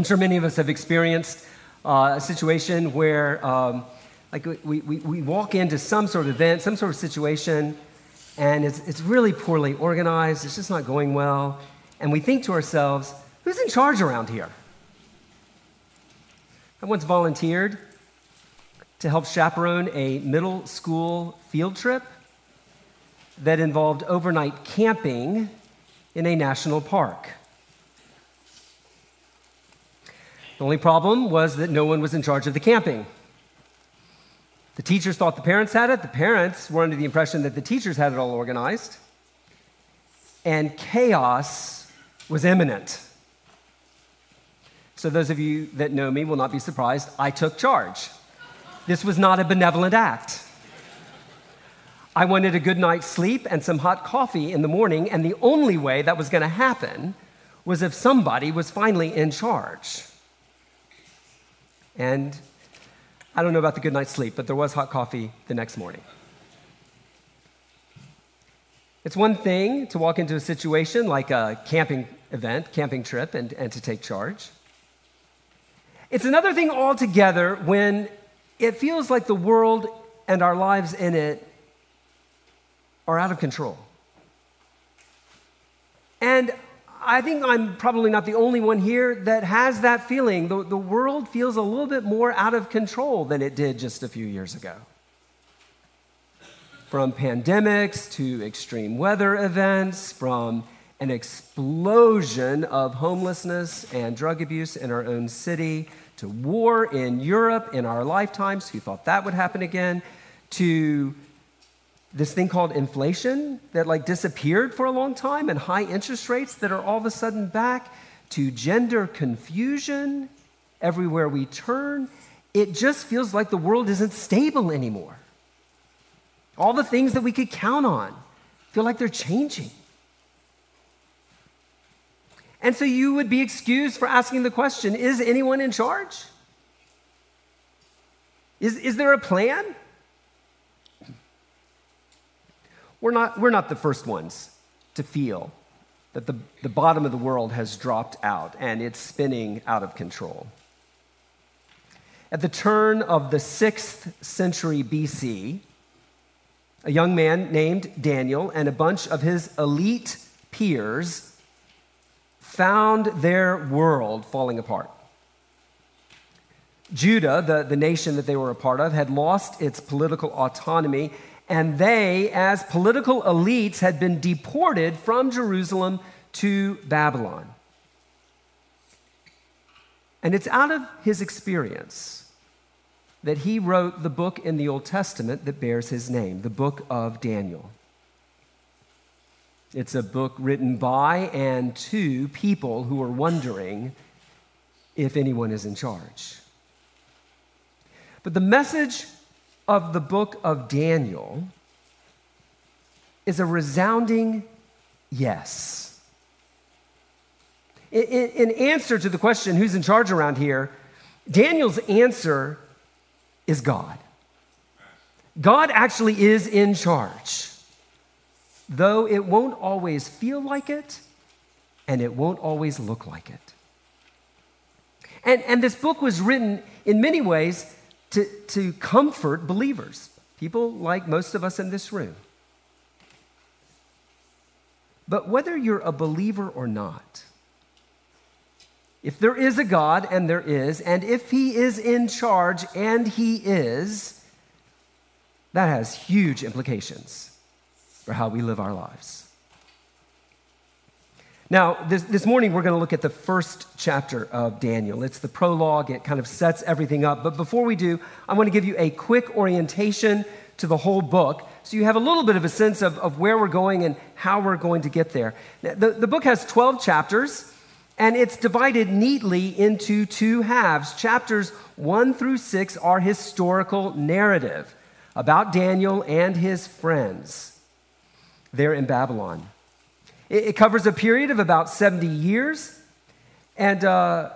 [0.00, 1.44] I'm sure many of us have experienced
[1.84, 3.84] uh, a situation where, um,
[4.32, 7.76] like, we, we, we walk into some sort of event, some sort of situation,
[8.38, 11.60] and it's, it's really poorly organized, it's just not going well,
[12.00, 13.12] and we think to ourselves,
[13.44, 14.48] who's in charge around here?
[16.82, 17.76] I once volunteered
[19.00, 22.04] to help chaperone a middle school field trip
[23.36, 25.50] that involved overnight camping
[26.14, 27.28] in a national park.
[30.60, 33.06] The only problem was that no one was in charge of the camping.
[34.74, 36.02] The teachers thought the parents had it.
[36.02, 38.98] The parents were under the impression that the teachers had it all organized.
[40.44, 41.90] And chaos
[42.28, 43.00] was imminent.
[44.96, 47.08] So, those of you that know me will not be surprised.
[47.18, 48.10] I took charge.
[48.86, 50.44] This was not a benevolent act.
[52.14, 55.36] I wanted a good night's sleep and some hot coffee in the morning, and the
[55.40, 57.14] only way that was going to happen
[57.64, 60.02] was if somebody was finally in charge.
[62.00, 62.34] And
[63.36, 65.76] I don't know about the good night's sleep, but there was hot coffee the next
[65.76, 66.00] morning.
[69.04, 73.52] It's one thing to walk into a situation like a camping event, camping trip, and,
[73.52, 74.48] and to take charge.
[76.10, 78.08] It's another thing altogether when
[78.58, 79.86] it feels like the world
[80.26, 81.46] and our lives in it
[83.06, 83.76] are out of control.
[86.22, 86.54] And
[87.02, 90.48] I think I'm probably not the only one here that has that feeling.
[90.48, 94.02] The, the world feels a little bit more out of control than it did just
[94.02, 94.74] a few years ago.
[96.88, 100.64] From pandemics to extreme weather events, from
[100.98, 107.70] an explosion of homelessness and drug abuse in our own city, to war in Europe
[107.72, 110.02] in our lifetimes, who thought that would happen again,
[110.50, 111.14] to
[112.12, 116.54] this thing called inflation that like disappeared for a long time and high interest rates
[116.56, 117.92] that are all of a sudden back
[118.30, 120.28] to gender confusion
[120.80, 122.08] everywhere we turn.
[122.52, 125.18] It just feels like the world isn't stable anymore.
[126.58, 128.14] All the things that we could count on
[128.72, 129.70] feel like they're changing.
[132.62, 136.24] And so you would be excused for asking the question is anyone in charge?
[138.58, 139.64] Is, is there a plan
[143.00, 144.50] we're not, we're not the first ones
[144.94, 145.52] to feel
[146.12, 149.94] that the, the bottom of the world has dropped out and it's spinning out of
[149.94, 150.46] control.
[152.32, 155.60] At the turn of the 6th century BC,
[156.84, 160.16] a young man named Daniel and a bunch of his elite
[160.50, 161.36] peers
[162.38, 164.90] found their world falling apart.
[166.92, 171.12] Judah, the, the nation that they were a part of, had lost its political autonomy
[171.50, 175.98] and they, as political elites, had been deported from Jerusalem
[176.34, 177.52] to Babylon.
[180.22, 182.30] And it's out of his experience
[183.24, 186.86] that he wrote the book in the Old Testament that bears his name, the book
[186.88, 187.72] of Daniel.
[189.74, 193.96] It's a book written by and to people who are wondering
[194.94, 196.36] if anyone is in charge.
[198.22, 199.06] But the message
[199.66, 201.44] of the book of Daniel
[203.26, 204.44] is a resounding
[205.10, 206.00] yes.
[207.92, 210.70] In, answer to the question, who's in charge around here,
[211.30, 212.58] Daniel's answer
[213.46, 213.98] is God.
[215.40, 217.48] God actually is in charge,
[218.68, 221.00] though it won't always feel like it
[221.86, 223.52] and it won't always look like it.
[225.24, 227.74] And, and this book was written in many ways
[228.10, 232.16] to, to comfort believers, people like most of us in this room.
[235.08, 237.24] But whether you're a believer or not,
[239.02, 243.08] if there is a God, and there is, and if He is in charge, and
[243.08, 244.22] He is,
[245.52, 247.36] that has huge implications
[248.04, 249.29] for how we live our lives.
[251.52, 255.02] Now, this, this morning we're going to look at the first chapter of Daniel.
[255.02, 257.24] It's the prologue, it kind of sets everything up.
[257.24, 257.98] But before we do,
[258.28, 260.24] I want to give you a quick orientation
[260.58, 263.18] to the whole book so you have a little bit of a sense of, of
[263.18, 265.34] where we're going and how we're going to get there.
[265.62, 267.52] The, the book has 12 chapters,
[267.98, 270.94] and it's divided neatly into two halves.
[270.94, 274.72] Chapters 1 through 6 are historical narrative
[275.16, 277.58] about Daniel and his friends
[278.52, 279.48] there in Babylon.
[280.30, 282.80] It, it covers a period of about 70 years.
[283.58, 284.30] And uh,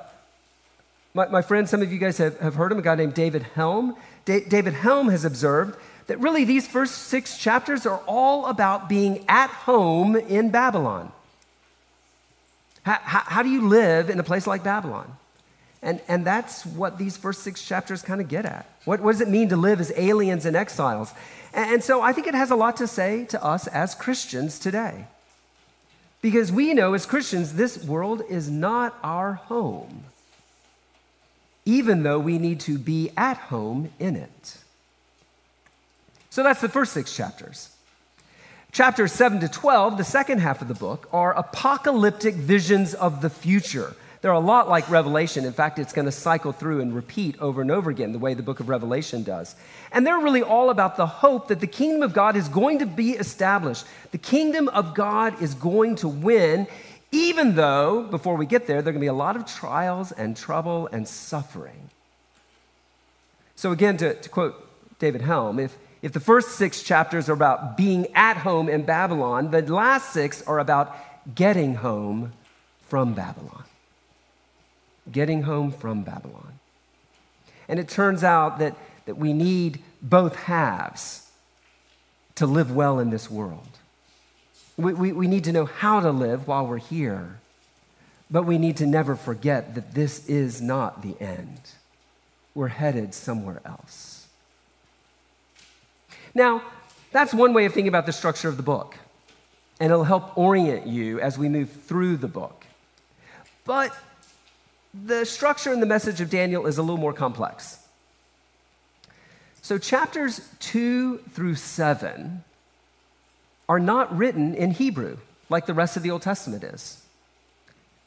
[1.14, 3.44] my, my friend, some of you guys have, have heard him, a guy named David
[3.54, 3.96] Helm.
[4.26, 9.24] Da- David Helm has observed that really these first six chapters are all about being
[9.28, 11.10] at home in Babylon.
[12.82, 15.10] How, how, how, do you live in a place like Babylon?
[15.80, 18.68] And, and that's what these first six chapters kind of get at.
[18.84, 21.14] What, what does it mean to live as aliens and exiles?
[21.54, 24.58] And, and so I think it has a lot to say to us as Christians
[24.58, 25.06] today.
[26.24, 30.04] Because we know as Christians, this world is not our home,
[31.66, 34.56] even though we need to be at home in it.
[36.30, 37.76] So that's the first six chapters.
[38.72, 43.28] Chapters 7 to 12, the second half of the book, are apocalyptic visions of the
[43.28, 43.94] future.
[44.24, 45.44] They're a lot like Revelation.
[45.44, 48.32] In fact, it's going to cycle through and repeat over and over again, the way
[48.32, 49.54] the book of Revelation does.
[49.92, 52.86] And they're really all about the hope that the kingdom of God is going to
[52.86, 53.84] be established.
[54.12, 56.66] The kingdom of God is going to win,
[57.12, 60.10] even though, before we get there, there are going to be a lot of trials
[60.10, 61.90] and trouble and suffering.
[63.56, 64.66] So, again, to, to quote
[64.98, 69.50] David Helm, if, if the first six chapters are about being at home in Babylon,
[69.50, 70.96] the last six are about
[71.34, 72.32] getting home
[72.88, 73.64] from Babylon
[75.10, 76.58] getting home from Babylon.
[77.68, 81.30] And it turns out that, that we need both halves
[82.36, 83.68] to live well in this world.
[84.76, 87.38] We, we, we need to know how to live while we're here,
[88.30, 91.60] but we need to never forget that this is not the end.
[92.54, 94.26] We're headed somewhere else.
[96.34, 96.62] Now,
[97.12, 98.96] that's one way of thinking about the structure of the book,
[99.78, 102.64] and it'll help orient you as we move through the book.
[103.64, 103.96] But
[105.02, 107.78] the structure and the message of Daniel is a little more complex.
[109.60, 112.44] So, chapters 2 through 7
[113.68, 115.16] are not written in Hebrew
[115.48, 117.02] like the rest of the Old Testament is.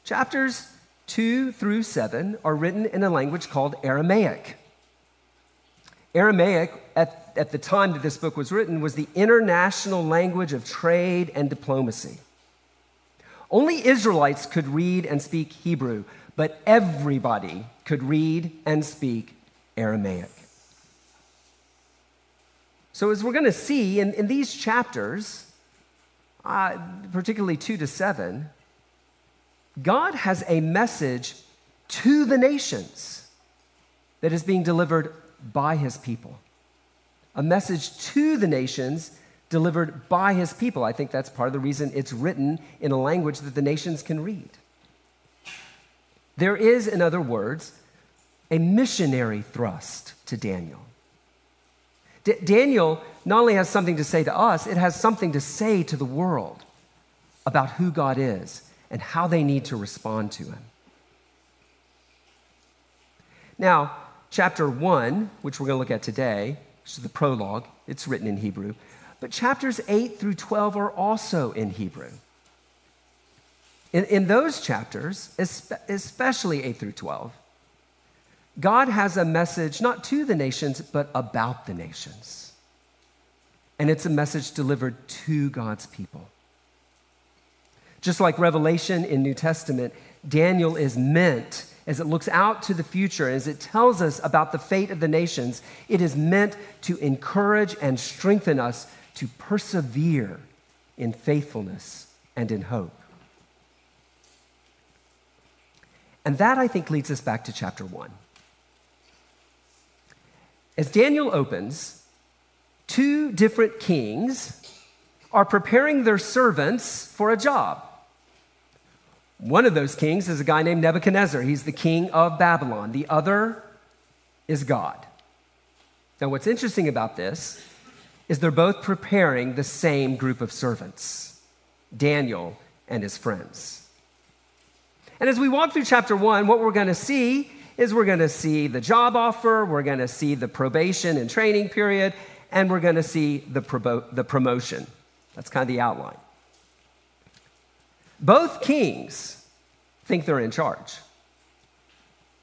[0.04, 0.68] Chapters
[1.08, 4.56] 2 through 7 are written in a language called Aramaic.
[6.14, 10.64] Aramaic, at, at the time that this book was written, was the international language of
[10.64, 12.18] trade and diplomacy.
[13.50, 16.04] Only Israelites could read and speak Hebrew,
[16.38, 19.34] but everybody could read and speak
[19.76, 20.30] Aramaic.
[22.92, 25.50] So, as we're going to see in, in these chapters,
[26.44, 26.78] uh,
[27.12, 28.50] particularly 2 to 7,
[29.82, 31.34] God has a message
[31.88, 33.28] to the nations
[34.20, 35.12] that is being delivered
[35.52, 36.38] by his people.
[37.34, 39.18] A message to the nations
[39.50, 40.84] delivered by his people.
[40.84, 44.04] I think that's part of the reason it's written in a language that the nations
[44.04, 44.50] can read.
[46.38, 47.72] There is, in other words,
[48.48, 50.80] a missionary thrust to Daniel.
[52.22, 55.82] D- Daniel not only has something to say to us, it has something to say
[55.82, 56.62] to the world
[57.44, 60.62] about who God is and how they need to respond to him.
[63.58, 63.96] Now,
[64.30, 68.28] chapter 1, which we're going to look at today, which is the prologue, it's written
[68.28, 68.76] in Hebrew,
[69.18, 72.12] but chapters 8 through 12 are also in Hebrew.
[73.92, 77.32] In, in those chapters, especially 8 through 12,
[78.60, 82.52] God has a message not to the nations, but about the nations.
[83.78, 86.28] And it's a message delivered to God's people.
[88.00, 89.94] Just like Revelation in New Testament,
[90.28, 94.52] Daniel is meant as it looks out to the future, as it tells us about
[94.52, 100.38] the fate of the nations, it is meant to encourage and strengthen us to persevere
[100.98, 102.97] in faithfulness and in hope.
[106.28, 108.10] And that, I think, leads us back to chapter one.
[110.76, 112.04] As Daniel opens,
[112.86, 114.60] two different kings
[115.32, 117.82] are preparing their servants for a job.
[119.38, 121.40] One of those kings is a guy named Nebuchadnezzar.
[121.40, 122.92] He's the king of Babylon.
[122.92, 123.62] The other
[124.46, 125.06] is God.
[126.20, 127.58] Now, what's interesting about this
[128.28, 131.40] is they're both preparing the same group of servants
[131.96, 133.87] Daniel and his friends.
[135.20, 138.18] And as we walk through chapter one, what we're going to see is we're going
[138.18, 142.12] to see the job offer, we're going to see the probation and training period,
[142.50, 143.60] and we're going to see the,
[144.12, 144.86] the promotion.
[145.34, 146.16] That's kind of the outline.
[148.20, 149.44] Both kings
[150.04, 150.96] think they're in charge.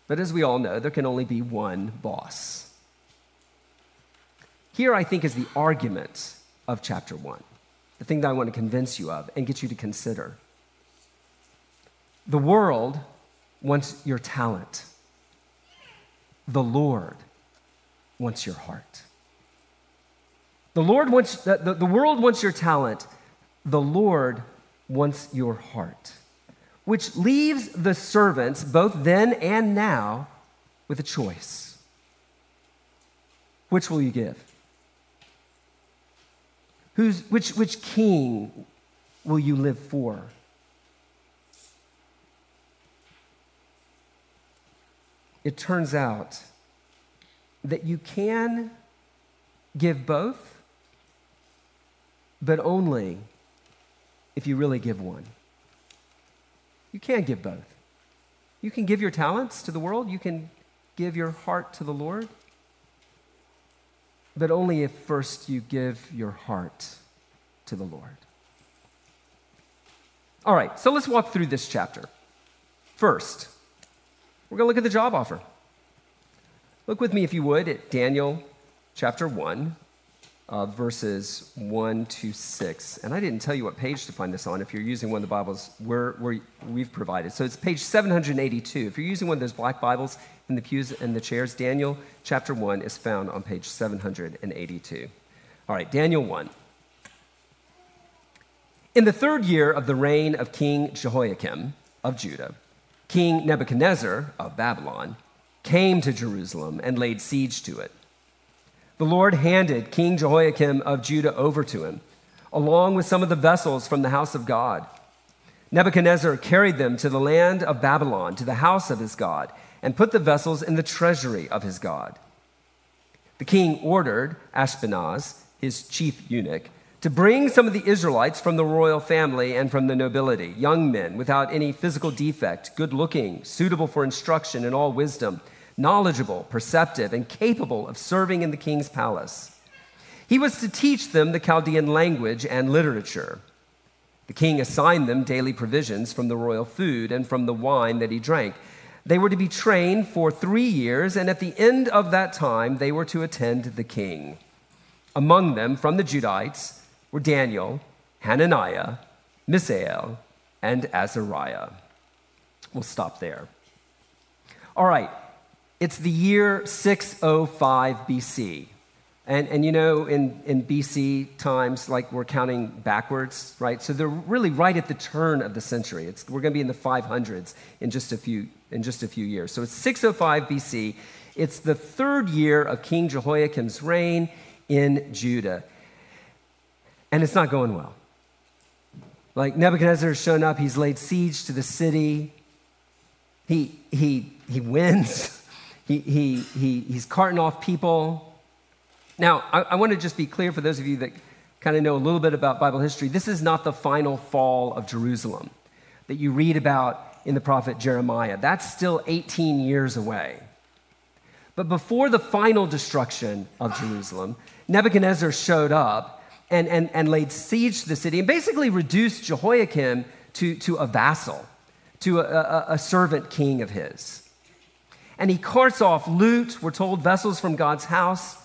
[0.07, 2.71] But as we all know, there can only be one boss.
[4.73, 6.35] Here, I think, is the argument
[6.67, 7.43] of chapter one,
[7.97, 10.35] the thing that I want to convince you of and get you to consider.
[12.27, 12.99] The world
[13.61, 14.85] wants your talent.
[16.47, 17.17] The Lord
[18.19, 19.01] wants your heart.
[20.73, 23.07] The Lord wants the, the, the world wants your talent.
[23.65, 24.43] The Lord
[24.87, 26.13] wants your heart.
[26.83, 30.27] Which leaves the servants, both then and now,
[30.87, 31.79] with a choice.
[33.69, 34.37] Which will you give?
[36.95, 38.65] Who's, which, which king
[39.23, 40.21] will you live for?
[45.45, 46.41] It turns out
[47.63, 48.71] that you can
[49.77, 50.57] give both,
[52.41, 53.19] but only
[54.35, 55.23] if you really give one.
[56.91, 57.75] You can give both.
[58.61, 60.49] You can give your talents to the world, you can
[60.95, 62.27] give your heart to the Lord,
[64.35, 66.95] but only if first you give your heart
[67.67, 68.17] to the Lord.
[70.43, 72.05] All right, so let's walk through this chapter.
[72.95, 73.49] First,
[74.49, 75.39] we're going to look at the job offer.
[76.87, 78.43] Look with me, if you would, at Daniel
[78.93, 79.75] chapter 1,
[80.47, 82.97] uh, verses 1 to 6.
[82.99, 85.17] And I didn't tell you what page to find this on if you're using one
[85.17, 87.31] of the Bibles we're, we're, we've provided.
[87.31, 88.87] So it's page 782.
[88.87, 91.97] If you're using one of those black Bibles in the pews and the chairs, Daniel
[92.23, 95.09] chapter 1 is found on page 782.
[95.67, 96.49] All right, Daniel 1.
[98.93, 101.73] In the third year of the reign of King Jehoiakim
[102.03, 102.53] of Judah,
[103.07, 105.15] King Nebuchadnezzar of Babylon
[105.63, 107.91] came to Jerusalem and laid siege to it.
[108.97, 112.01] The Lord handed King Jehoiakim of Judah over to him,
[112.53, 114.85] along with some of the vessels from the house of God.
[115.71, 119.97] Nebuchadnezzar carried them to the land of Babylon, to the house of his God, and
[119.97, 122.17] put the vessels in the treasury of his God.
[123.37, 126.69] The king ordered Ashpenaz, his chief eunuch,
[127.05, 130.91] to bring some of the Israelites from the royal family and from the nobility, young
[130.91, 135.39] men without any physical defect, good looking, suitable for instruction in all wisdom,
[135.77, 139.55] knowledgeable, perceptive, and capable of serving in the king's palace.
[140.27, 143.39] He was to teach them the Chaldean language and literature.
[144.25, 148.09] The king assigned them daily provisions from the royal food and from the wine that
[148.09, 148.55] he drank.
[149.05, 152.79] They were to be trained for three years, and at the end of that time,
[152.79, 154.39] they were to attend the king.
[155.15, 156.81] Among them, from the Judahites,
[157.15, 157.79] were Daniel,
[158.19, 158.95] Hananiah,
[159.47, 160.19] Mishael,
[160.61, 161.69] and Azariah.
[162.73, 163.47] We'll stop there.
[164.75, 165.09] All right,
[165.79, 168.67] it's the year 605 BC.
[169.27, 173.81] And, and you know, in, in BC times, like we're counting backwards, right?
[173.81, 176.07] So they're really right at the turn of the century.
[176.07, 179.07] It's, we're going to be in the 500s in just, a few, in just a
[179.07, 179.53] few years.
[179.53, 180.95] So it's 605 BC.
[181.37, 184.27] It's the third year of King Jehoiakim's reign
[184.67, 185.63] in Judah
[187.15, 187.93] and it's not going well.
[189.35, 192.33] Like Nebuchadnezzar has shown up, he's laid siege to the city.
[193.47, 195.31] He, he, he wins.
[195.87, 198.33] He, he, he, he's carting off people.
[199.19, 201.11] Now, I, I want to just be clear for those of you that
[201.59, 203.07] kind of know a little bit about Bible history.
[203.07, 205.51] This is not the final fall of Jerusalem
[206.07, 208.35] that you read about in the prophet Jeremiah.
[208.35, 210.39] That's still 18 years away.
[211.55, 216.14] But before the final destruction of Jerusalem, Nebuchadnezzar showed up
[216.49, 220.87] and, and, and laid siege to the city and basically reduced Jehoiakim to, to a
[220.87, 221.45] vassal,
[222.01, 224.27] to a, a, a servant king of his.
[225.17, 228.37] And he carts off loot, we're told, vessels from God's house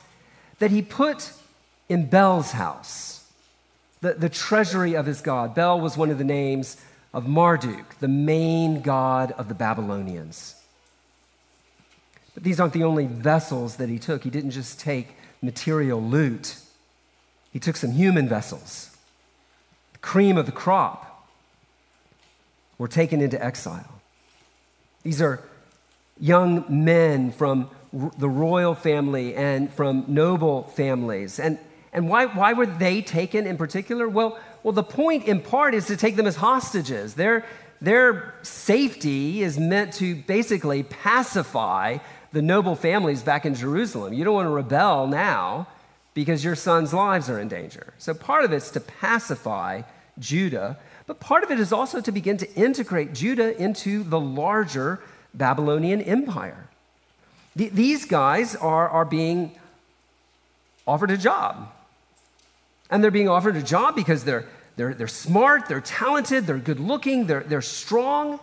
[0.60, 1.32] that he put
[1.88, 3.28] in Bel's house,
[4.00, 5.54] the, the treasury of his God.
[5.54, 6.76] Bel was one of the names
[7.12, 10.54] of Marduk, the main god of the Babylonians.
[12.34, 14.22] But these aren't the only vessels that he took.
[14.22, 16.56] He didn't just take material loot.
[17.52, 18.96] He took some human vessels,
[19.92, 21.28] the cream of the crop,
[22.78, 24.00] were taken into exile.
[25.02, 25.42] These are
[26.18, 31.40] young men from the royal family and from noble families.
[31.40, 31.58] And,
[31.92, 34.08] and why, why were they taken in particular?
[34.08, 37.14] Well, well, the point in part is to take them as hostages.
[37.14, 37.44] Their,
[37.80, 41.98] their safety is meant to basically pacify
[42.32, 44.12] the noble families back in Jerusalem.
[44.12, 45.66] You don't want to rebel now
[46.14, 47.94] because your sons' lives are in danger.
[47.98, 49.82] So part of it's to pacify
[50.18, 55.00] Judah, but part of it is also to begin to integrate Judah into the larger
[55.34, 56.68] Babylonian empire.
[57.56, 59.58] These guys are, are being
[60.86, 61.68] offered a job.
[62.90, 66.80] And they're being offered a job because they're, they're, they're smart, they're talented, they're good
[66.80, 68.40] looking, they're, they're strong.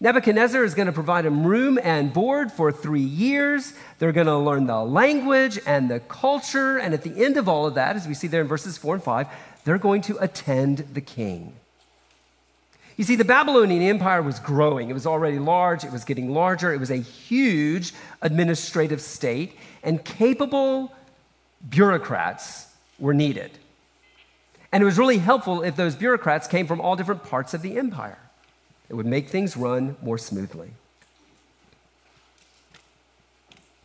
[0.00, 3.74] Nebuchadnezzar is going to provide them room and board for three years.
[3.98, 6.78] They're going to learn the language and the culture.
[6.78, 8.94] And at the end of all of that, as we see there in verses four
[8.94, 9.28] and five,
[9.64, 11.54] they're going to attend the king.
[12.96, 14.88] You see, the Babylonian Empire was growing.
[14.88, 16.72] It was already large, it was getting larger.
[16.72, 20.92] It was a huge administrative state, and capable
[21.68, 23.50] bureaucrats were needed.
[24.70, 27.78] And it was really helpful if those bureaucrats came from all different parts of the
[27.78, 28.18] empire.
[28.88, 30.70] It would make things run more smoothly.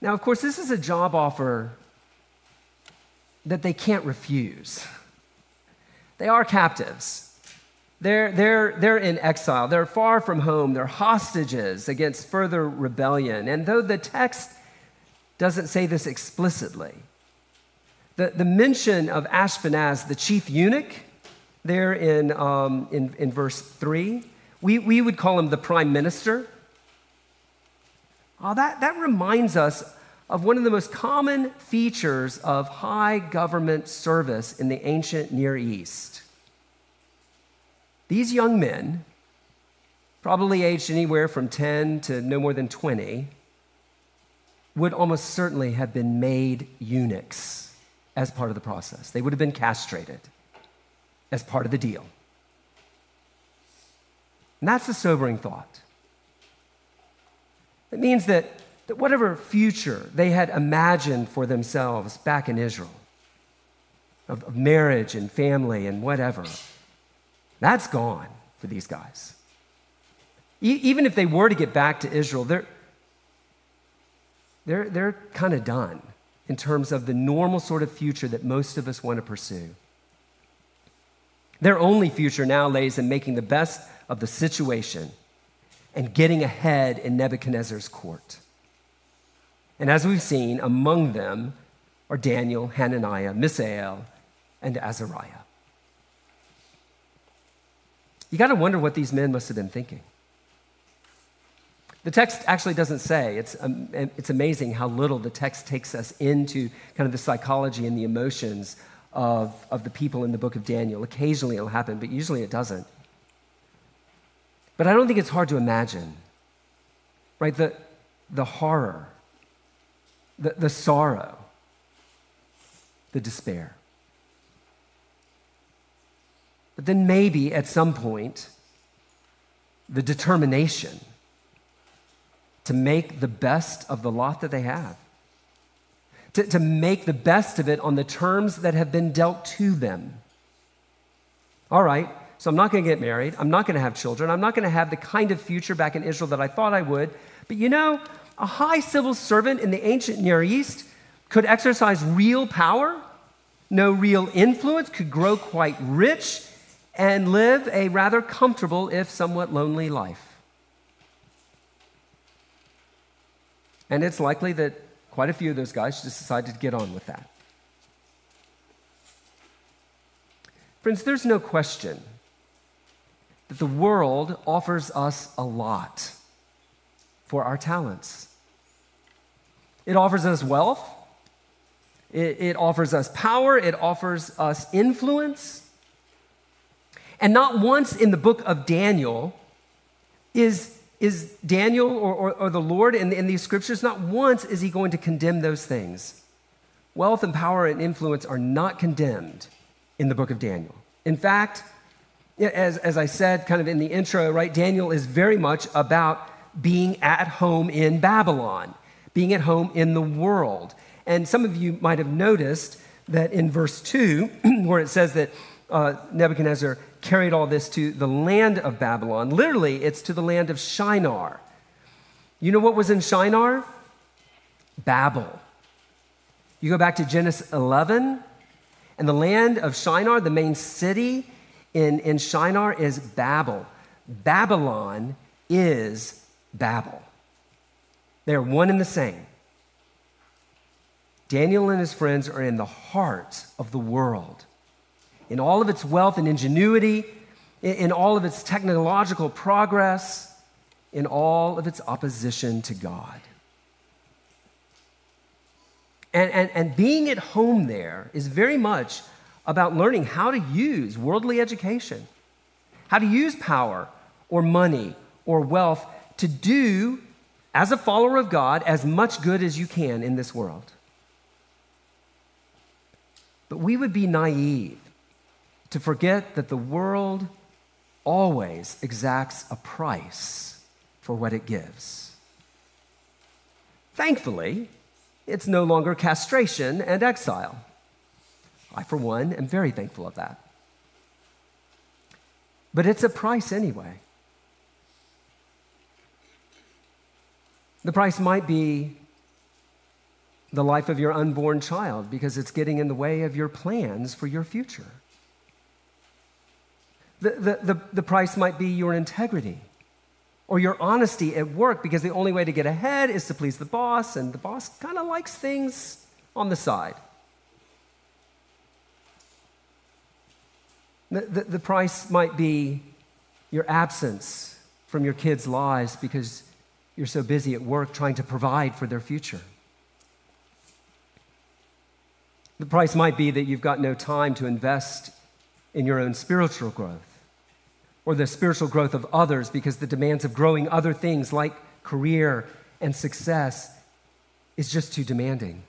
[0.01, 1.71] Now, of course, this is a job offer
[3.45, 4.85] that they can't refuse.
[6.17, 7.25] They are captives.
[8.01, 9.67] They're, they're, they're in exile.
[9.67, 10.73] They're far from home.
[10.73, 13.47] They're hostages against further rebellion.
[13.47, 14.51] And though the text
[15.37, 16.93] doesn't say this explicitly,
[18.15, 20.93] the, the mention of Ashpenaz, the chief eunuch,
[21.65, 24.23] there in, um, in, in verse 3,
[24.61, 26.47] we, we would call him the prime minister.
[28.41, 29.83] Oh, that, that reminds us
[30.29, 35.57] of one of the most common features of high government service in the ancient Near
[35.57, 36.21] East.
[38.07, 39.05] These young men,
[40.21, 43.27] probably aged anywhere from 10 to no more than 20,
[44.75, 47.75] would almost certainly have been made eunuchs
[48.15, 49.11] as part of the process.
[49.11, 50.21] They would have been castrated
[51.31, 52.05] as part of the deal.
[54.61, 55.81] And that's a sobering thought.
[57.91, 58.45] It means that,
[58.87, 62.91] that whatever future they had imagined for themselves back in Israel,
[64.27, 66.45] of, of marriage and family and whatever,
[67.59, 68.27] that's gone
[68.59, 69.33] for these guys.
[70.61, 72.65] E- even if they were to get back to Israel, they're,
[74.65, 76.01] they're, they're kind of done
[76.47, 79.69] in terms of the normal sort of future that most of us want to pursue.
[81.61, 85.11] Their only future now lays in making the best of the situation
[85.95, 88.37] and getting ahead in Nebuchadnezzar's court.
[89.79, 91.53] And as we've seen, among them
[92.09, 94.05] are Daniel, Hananiah, Mishael,
[94.61, 95.45] and Azariah.
[98.31, 100.01] You got to wonder what these men must have been thinking.
[102.03, 103.37] The text actually doesn't say.
[103.37, 107.85] It's, um, it's amazing how little the text takes us into kind of the psychology
[107.85, 108.77] and the emotions
[109.13, 111.03] of, of the people in the book of Daniel.
[111.03, 112.85] Occasionally it'll happen, but usually it doesn't.
[114.79, 116.13] But I don't think it's hard to imagine,
[117.37, 117.53] right?
[117.53, 117.73] The,
[118.29, 119.09] the horror,
[120.39, 121.37] the, the sorrow,
[123.11, 123.75] the despair.
[126.77, 128.47] But then maybe at some point,
[129.89, 131.01] the determination
[132.63, 134.95] to make the best of the lot that they have,
[136.31, 139.73] to, to make the best of it on the terms that have been dealt to
[139.73, 140.19] them.
[141.69, 142.07] All right,
[142.39, 143.35] so I'm not going to get married.
[143.37, 144.29] I'm not going to have children.
[144.29, 146.73] I'm not going to have the kind of future back in Israel that I thought
[146.73, 147.09] I would.
[147.49, 147.99] But you know,
[148.37, 150.85] a high civil servant in the ancient Near East
[151.27, 152.99] could exercise real power,
[153.69, 156.45] no real influence, could grow quite rich,
[156.95, 160.37] and live a rather comfortable, if somewhat lonely, life.
[163.89, 164.73] And it's likely that
[165.11, 167.29] quite a few of those guys just decided to get on with that.
[170.81, 172.01] Friends, there's no question
[173.49, 176.13] that the world offers us a lot
[177.25, 178.29] for our talents.
[179.85, 180.87] It offers us wealth,
[182.11, 185.67] it, it offers us power, it offers us influence.
[187.19, 189.37] And not once in the book of Daniel
[190.33, 194.61] is, is Daniel or, or, or the Lord in, in these scriptures, not once is
[194.61, 196.21] he going to condemn those things.
[196.95, 199.47] Wealth and power and influence are not condemned
[199.97, 200.75] in the book of Daniel.
[201.03, 201.63] In fact,
[202.39, 206.27] as, as I said kind of in the intro, right, Daniel is very much about
[206.59, 208.73] being at home in Babylon,
[209.13, 210.73] being at home in the world.
[211.05, 214.29] And some of you might have noticed that in verse 2,
[214.63, 215.31] where it says that
[215.69, 219.29] uh, Nebuchadnezzar carried all this to the land of Babylon.
[219.29, 221.39] Literally, it's to the land of Shinar.
[222.39, 223.65] You know what was in Shinar?
[224.83, 225.39] Babel.
[226.61, 228.19] You go back to Genesis 11,
[228.97, 231.25] and the land of Shinar, the main city
[231.73, 233.65] in, in Shinar, is Babel.
[234.07, 235.15] Babylon
[235.49, 237.01] is Babel.
[238.25, 239.25] They are one and the same.
[241.27, 244.45] Daniel and his friends are in the heart of the world
[245.29, 247.05] in all of its wealth and ingenuity,
[247.61, 250.35] in all of its technological progress,
[250.91, 253.21] in all of its opposition to God.
[256.13, 259.01] And, and, and being at home there is very much
[259.45, 262.07] about learning how to use worldly education,
[262.87, 263.87] how to use power
[264.29, 265.85] or money or wealth
[266.17, 266.99] to do,
[267.53, 270.71] as a follower of God, as much good as you can in this world.
[273.47, 274.77] But we would be naive
[275.71, 277.27] to forget that the world
[278.03, 280.61] always exacts a price
[281.01, 282.15] for what it gives.
[283.95, 284.69] Thankfully,
[285.25, 287.63] it's no longer castration and exile.
[288.75, 290.39] I, for one, am very thankful of that.
[292.73, 293.99] But it's a price anyway.
[297.83, 298.97] The price might be
[300.51, 304.13] the life of your unborn child because it's getting in the way of your plans
[304.13, 304.85] for your future.
[307.21, 309.59] The, the, the, the price might be your integrity
[310.47, 313.57] or your honesty at work because the only way to get ahead is to please
[313.57, 316.05] the boss, and the boss kind of likes things
[316.35, 316.95] on the side.
[321.11, 322.81] The, the, the, price might be
[323.49, 326.43] your absence from your kids' lives because
[326.95, 329.41] you're so busy at work trying to provide for their future.
[332.59, 335.11] The price might be that you've got no time to invest
[335.73, 337.09] in your own spiritual growth
[338.05, 342.47] or the spiritual growth of others because the demands of growing other things like career
[342.81, 343.77] and success
[344.57, 345.63] is just too demanding.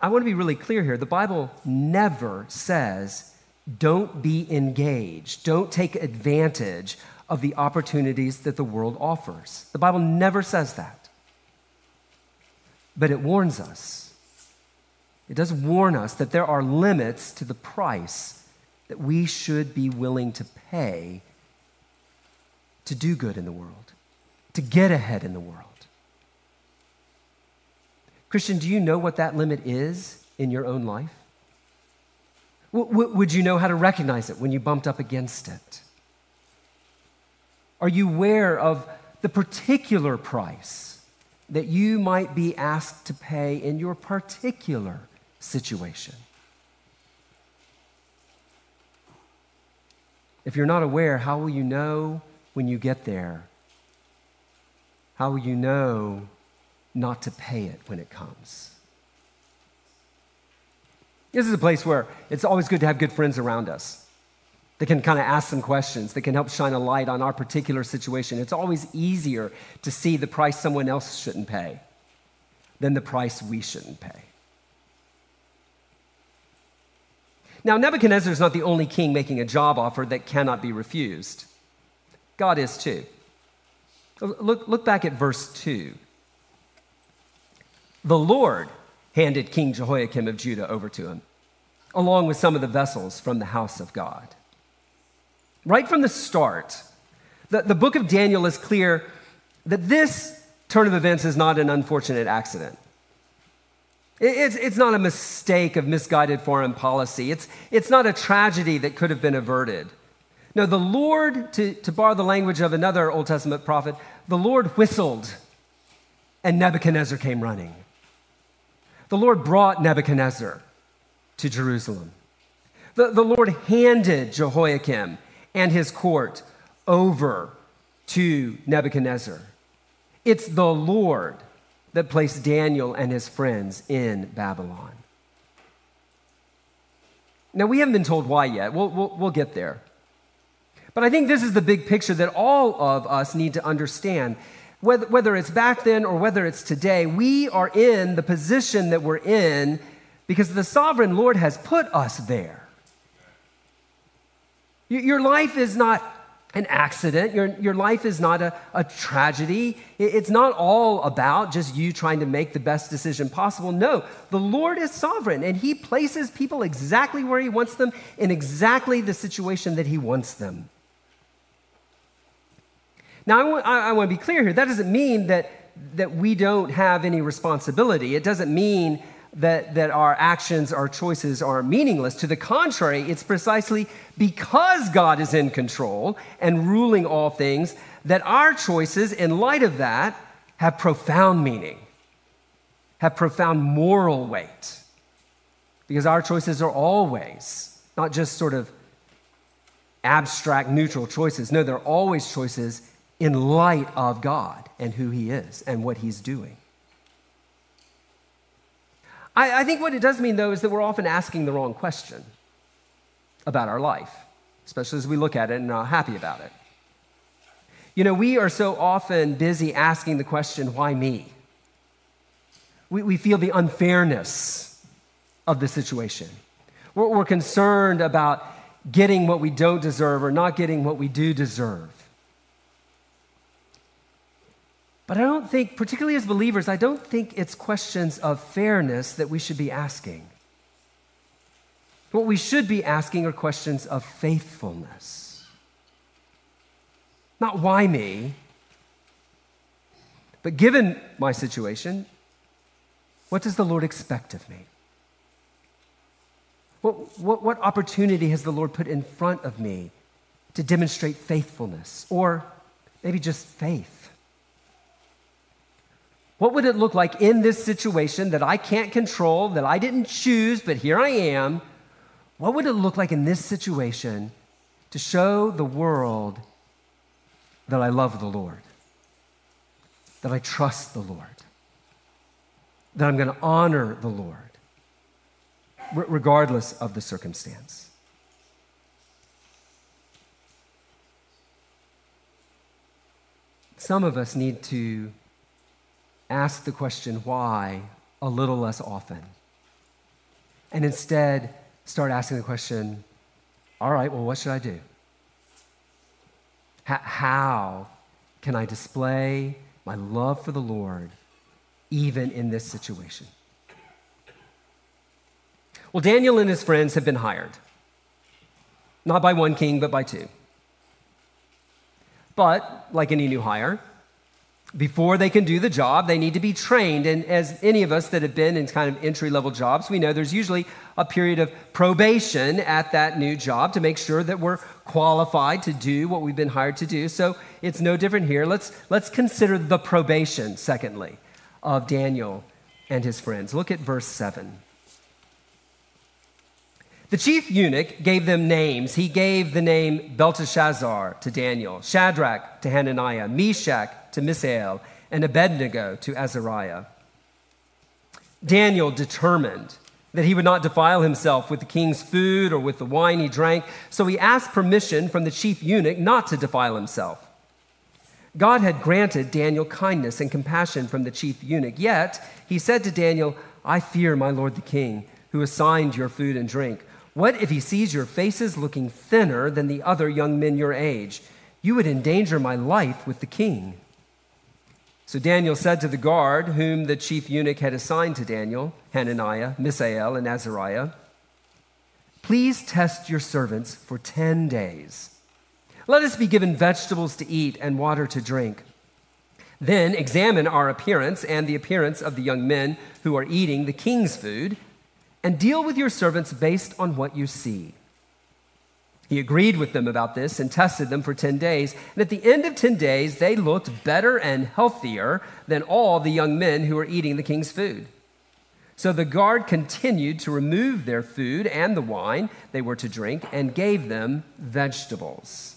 [0.00, 0.96] I want to be really clear here.
[0.96, 3.34] The Bible never says,
[3.78, 9.66] don't be engaged, don't take advantage of the opportunities that the world offers.
[9.72, 11.08] The Bible never says that.
[12.96, 14.12] But it warns us.
[15.28, 18.44] It does warn us that there are limits to the price
[18.88, 21.22] that we should be willing to pay
[22.84, 23.92] to do good in the world,
[24.52, 25.69] to get ahead in the world.
[28.30, 31.10] Christian, do you know what that limit is in your own life?
[32.72, 35.80] W- would you know how to recognize it when you bumped up against it?
[37.80, 38.88] Are you aware of
[39.20, 41.04] the particular price
[41.48, 45.00] that you might be asked to pay in your particular
[45.40, 46.14] situation?
[50.44, 52.22] If you're not aware, how will you know
[52.54, 53.44] when you get there?
[55.16, 56.28] How will you know
[56.94, 58.72] not to pay it when it comes.
[61.32, 64.06] This is a place where it's always good to have good friends around us
[64.78, 67.32] that can kind of ask some questions, that can help shine a light on our
[67.32, 68.38] particular situation.
[68.38, 71.80] It's always easier to see the price someone else shouldn't pay
[72.80, 74.22] than the price we shouldn't pay.
[77.62, 81.44] Now, Nebuchadnezzar is not the only king making a job offer that cannot be refused.
[82.38, 83.04] God is too.
[84.20, 85.92] Look, look back at verse 2.
[88.04, 88.68] The Lord
[89.14, 91.22] handed King Jehoiakim of Judah over to him,
[91.94, 94.28] along with some of the vessels from the house of God.
[95.66, 96.82] Right from the start,
[97.50, 99.04] the, the book of Daniel is clear
[99.66, 102.78] that this turn of events is not an unfortunate accident.
[104.20, 107.30] It's, it's not a mistake of misguided foreign policy.
[107.30, 109.88] It's, it's not a tragedy that could have been averted.
[110.54, 113.94] No, the Lord, to, to borrow the language of another Old Testament prophet,
[114.28, 115.34] the Lord whistled
[116.42, 117.74] and Nebuchadnezzar came running
[119.10, 120.62] the Lord brought Nebuchadnezzar
[121.36, 122.12] to Jerusalem.
[122.94, 125.18] The, the Lord handed Jehoiakim
[125.54, 126.42] and his court
[126.86, 127.50] over
[128.08, 129.40] to Nebuchadnezzar.
[130.24, 131.36] It's the Lord
[131.92, 134.92] that placed Daniel and his friends in Babylon.
[137.52, 138.72] Now, we haven't been told why yet.
[138.72, 139.80] We'll, we'll, we'll, get there.
[140.94, 144.36] But I think this is the big picture that all of us need to understand
[144.80, 149.02] whether, whether it's back then or whether it's today, we are in the position that
[149.02, 149.78] we're in
[150.26, 152.68] because the sovereign Lord has put us there.
[154.88, 156.02] Your life is not
[156.54, 157.32] an accident.
[157.32, 159.76] Your, your life is not a, a tragedy.
[159.98, 163.70] It's not all about just you trying to make the best decision possible.
[163.70, 168.30] No, the Lord is sovereign and He places people exactly where He wants them in
[168.30, 170.68] exactly the situation that He wants them.
[173.26, 174.52] Now, I want, to be clear here.
[174.52, 175.50] That doesn't mean that,
[175.94, 178.14] that we don't have any responsibility.
[178.14, 179.02] It doesn't mean
[179.34, 182.14] that, that our actions, our choices are meaningless.
[182.16, 183.86] To the contrary, it's precisely
[184.18, 189.78] because God is in control and ruling all things that our choices, in light of
[189.78, 190.16] that,
[190.56, 191.78] have profound meaning,
[192.98, 194.78] have profound moral weight.
[195.86, 198.70] Because our choices are always not just sort of
[200.02, 201.52] abstract, neutral choices.
[201.52, 202.89] No, they're always choices
[203.20, 206.56] in light of God and who He is and what He's doing.
[209.36, 211.74] I, I, think what it does mean, though, is that we're often asking the wrong
[211.74, 212.24] question
[213.46, 214.10] about our life,
[214.66, 216.50] especially as we look at it and are not happy about it.
[217.94, 221.26] You know, we are so often busy asking the question, why me?
[222.88, 224.84] We, we feel the unfairness
[225.46, 226.28] of the situation.
[226.94, 228.44] We're, we're concerned about
[228.90, 231.99] getting what we don't deserve or not getting what we do deserve.
[235.10, 239.28] But I don't think, particularly as believers, I don't think it's questions of fairness that
[239.28, 240.28] we should be asking.
[242.12, 245.48] What we should be asking are questions of faithfulness.
[247.40, 248.34] Not why me,
[250.44, 252.06] but given my situation,
[253.30, 254.58] what does the Lord expect of me?
[256.82, 259.90] What, what, what opportunity has the Lord put in front of me
[260.54, 262.44] to demonstrate faithfulness or
[263.02, 263.99] maybe just faith?
[266.40, 270.06] What would it look like in this situation that I can't control, that I didn't
[270.06, 271.60] choose, but here I am?
[272.38, 274.32] What would it look like in this situation
[274.90, 276.40] to show the world
[277.68, 278.62] that I love the Lord,
[280.22, 281.44] that I trust the Lord,
[282.96, 284.38] that I'm going to honor the Lord,
[285.92, 287.90] regardless of the circumstance?
[293.76, 295.12] Some of us need to
[296.30, 297.82] ask the question why
[298.22, 299.20] a little less often.
[300.72, 301.52] And instead,
[301.84, 303.04] start asking the question
[303.80, 304.78] all right, well, what should I do?
[306.84, 307.86] How
[308.42, 311.10] can I display my love for the Lord
[311.90, 313.26] even in this situation?
[315.92, 317.52] Well, Daniel and his friends have been hired,
[319.04, 320.28] not by one king, but by two.
[322.36, 323.80] But, like any new hire,
[324.76, 327.06] before they can do the job, they need to be trained.
[327.06, 329.98] And as any of us that have been in kind of entry level jobs, we
[329.98, 334.38] know there's usually a period of probation at that new job to make sure that
[334.38, 337.08] we're qualified to do what we've been hired to do.
[337.08, 338.46] So it's no different here.
[338.46, 341.18] Let's, let's consider the probation, secondly,
[341.62, 342.44] of Daniel
[342.88, 343.52] and his friends.
[343.52, 344.58] Look at verse 7.
[347.10, 348.94] The chief eunuch gave them names.
[348.94, 355.96] He gave the name Belteshazzar to Daniel, Shadrach to Hananiah, Meshach to Mishael, and Abednego
[355.96, 356.84] to Azariah.
[358.44, 359.76] Daniel determined
[360.14, 363.28] that he would not defile himself with the king's food or with the wine he
[363.28, 367.26] drank, so he asked permission from the chief eunuch not to defile himself.
[368.36, 372.92] God had granted Daniel kindness and compassion from the chief eunuch, yet he said to
[372.92, 376.84] Daniel, I fear my lord the king, who assigned your food and drink.
[377.14, 381.22] What if he sees your faces looking thinner than the other young men your age?
[381.62, 383.74] You would endanger my life with the king.
[385.06, 389.54] So Daniel said to the guard, whom the chief eunuch had assigned to Daniel, Hananiah,
[389.58, 390.90] Mishael, and Azariah,
[392.22, 395.16] Please test your servants for 10 days.
[395.86, 398.62] Let us be given vegetables to eat and water to drink.
[399.60, 403.72] Then examine our appearance and the appearance of the young men who are eating the
[403.72, 404.56] king's food,
[405.22, 407.74] and deal with your servants based on what you see.
[409.08, 411.74] He agreed with them about this and tested them for 10 days.
[411.94, 416.12] And at the end of 10 days, they looked better and healthier than all the
[416.12, 417.88] young men who were eating the king's food.
[418.76, 423.24] So the guard continued to remove their food and the wine they were to drink
[423.32, 425.56] and gave them vegetables.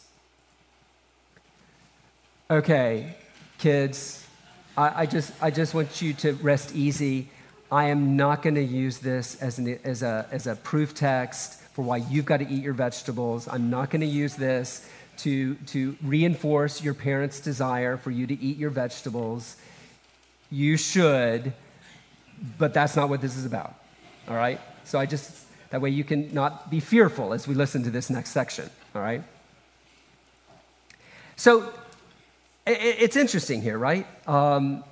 [2.49, 3.15] Okay,
[3.59, 4.27] kids,
[4.75, 7.29] I, I just, I just want you to rest easy.
[7.73, 11.59] I am not going to use this as, an, as, a, as a proof text
[11.73, 13.47] for why you've got to eat your vegetables.
[13.47, 18.39] I'm not going to use this to, to reinforce your parents' desire for you to
[18.39, 19.55] eat your vegetables.
[20.51, 21.51] You should,
[22.59, 23.73] but that's not what this is about.
[24.27, 24.61] All right?
[24.83, 25.35] So I just,
[25.71, 28.69] that way you can not be fearful as we listen to this next section.
[28.93, 29.23] All right?
[31.37, 31.73] So
[32.67, 34.05] it's interesting here, right?
[34.29, 34.83] Um,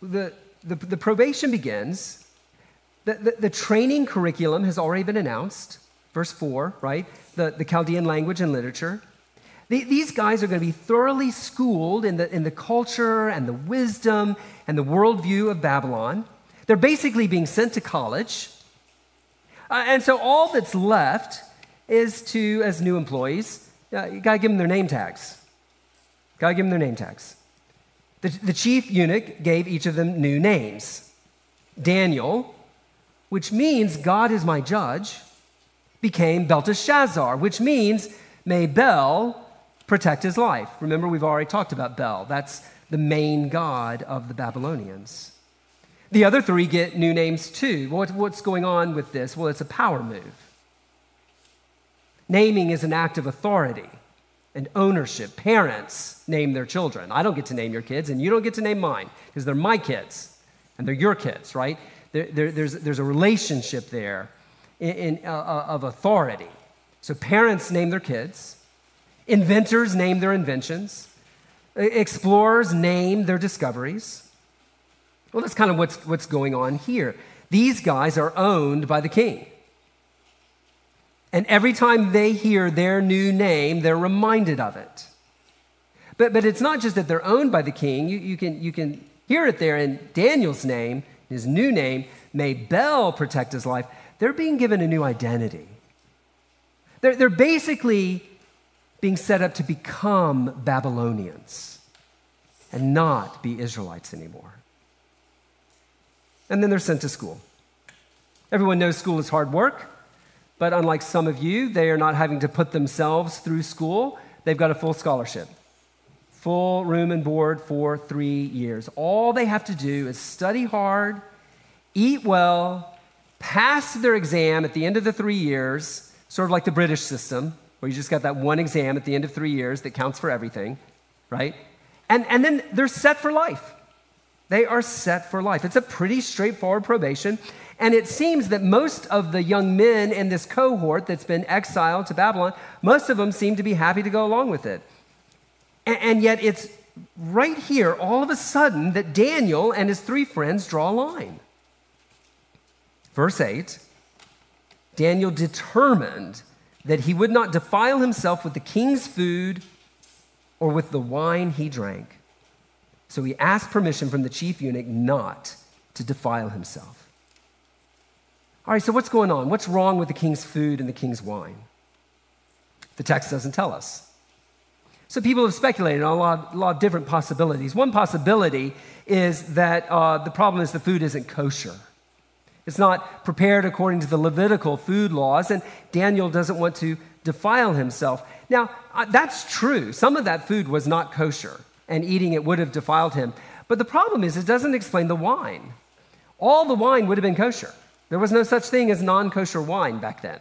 [0.00, 0.32] the,
[0.68, 2.24] the, the probation begins
[3.08, 5.78] the, the, the, training curriculum has already been announced,
[6.12, 7.06] verse 4, right?
[7.36, 9.00] The, the Chaldean language and literature.
[9.70, 13.48] The, these guys are going to be thoroughly schooled in the, in the culture and
[13.48, 16.26] the wisdom and the worldview of Babylon.
[16.66, 18.50] They're basically being sent to college.
[19.70, 21.42] Uh, and so all that's left
[21.88, 25.42] is to, as new employees, uh, you got to give them their name tags.
[26.38, 27.36] Got to give them their name tags.
[28.20, 31.12] The, the chief eunuch gave each of them new names.
[31.80, 32.54] Daniel,
[33.28, 35.18] which means God is my judge,
[36.00, 38.08] became Belteshazzar, which means
[38.44, 39.48] may Bel
[39.86, 40.68] protect his life.
[40.80, 42.24] Remember, we've already talked about Bel.
[42.24, 45.32] That's the main god of the Babylonians.
[46.10, 47.88] The other three get new names too.
[47.90, 49.36] what's going on with this?
[49.36, 50.34] Well, it's a power move.
[52.28, 53.88] Naming is an act of authority
[54.58, 55.36] and ownership.
[55.36, 57.10] Parents name their children.
[57.10, 59.46] I don't get to name your kids, and you don't get to name mine because
[59.46, 60.36] they're my kids
[60.76, 61.78] and they're your kids, right?
[62.12, 64.30] there, there, there's, there's a relationship there
[64.80, 66.48] in, in uh, uh, of authority.
[67.00, 68.56] So parents name their kids,
[69.26, 71.08] inventors name their inventions,
[71.76, 74.28] explorers name their discoveries.
[75.32, 77.14] Well, that's kind of what's, what's going on here.
[77.50, 79.46] These guys are owned by the king.
[81.32, 85.06] And every time they hear their new name, they're reminded of it.
[86.16, 88.08] But, but it's not just that they're owned by the king.
[88.08, 92.54] You, you, can, you can hear it there in Daniel's name his new name, may
[92.54, 93.86] Bel protect his life.
[94.18, 95.68] they're being given a new identity.
[97.00, 98.28] They're, they're basically
[99.00, 101.78] being set up to become Babylonians
[102.72, 104.54] and not be Israelites anymore.
[106.50, 107.40] And then they're sent to school.
[108.50, 109.88] Everyone knows school is hard work,
[110.58, 114.18] but unlike some of you, they are not having to put themselves through school.
[114.44, 115.48] They've got a full scholarship,
[116.30, 118.88] full room and board for three years.
[118.96, 121.20] All they have to do is study hard,
[121.94, 122.98] eat well,
[123.38, 127.00] pass their exam at the end of the three years, sort of like the British
[127.00, 129.90] system, where you just got that one exam at the end of three years that
[129.92, 130.78] counts for everything,
[131.30, 131.54] right?
[132.08, 133.74] And, and then they're set for life.
[134.48, 135.64] They are set for life.
[135.64, 137.38] It's a pretty straightforward probation.
[137.78, 142.06] And it seems that most of the young men in this cohort that's been exiled
[142.06, 144.82] to Babylon, most of them seem to be happy to go along with it.
[145.86, 146.68] And, and yet it's
[147.16, 151.40] right here, all of a sudden, that Daniel and his three friends draw a line.
[153.14, 153.78] Verse 8
[154.96, 156.42] Daniel determined
[156.84, 159.62] that he would not defile himself with the king's food
[160.58, 162.18] or with the wine he drank.
[163.08, 165.54] So he asked permission from the chief eunuch not
[165.94, 166.97] to defile himself.
[168.68, 169.48] All right, so what's going on?
[169.48, 171.56] What's wrong with the king's food and the king's wine?
[172.96, 174.10] The text doesn't tell us.
[175.08, 177.74] So people have speculated on a lot, a lot of different possibilities.
[177.74, 178.74] One possibility
[179.06, 181.76] is that uh, the problem is the food isn't kosher.
[182.66, 187.72] It's not prepared according to the Levitical food laws, and Daniel doesn't want to defile
[187.72, 188.22] himself.
[188.50, 189.94] Now, uh, that's true.
[189.94, 193.32] Some of that food was not kosher, and eating it would have defiled him.
[193.66, 195.72] But the problem is, it doesn't explain the wine.
[196.38, 197.72] All the wine would have been kosher.
[198.08, 200.40] There was no such thing as non kosher wine back then,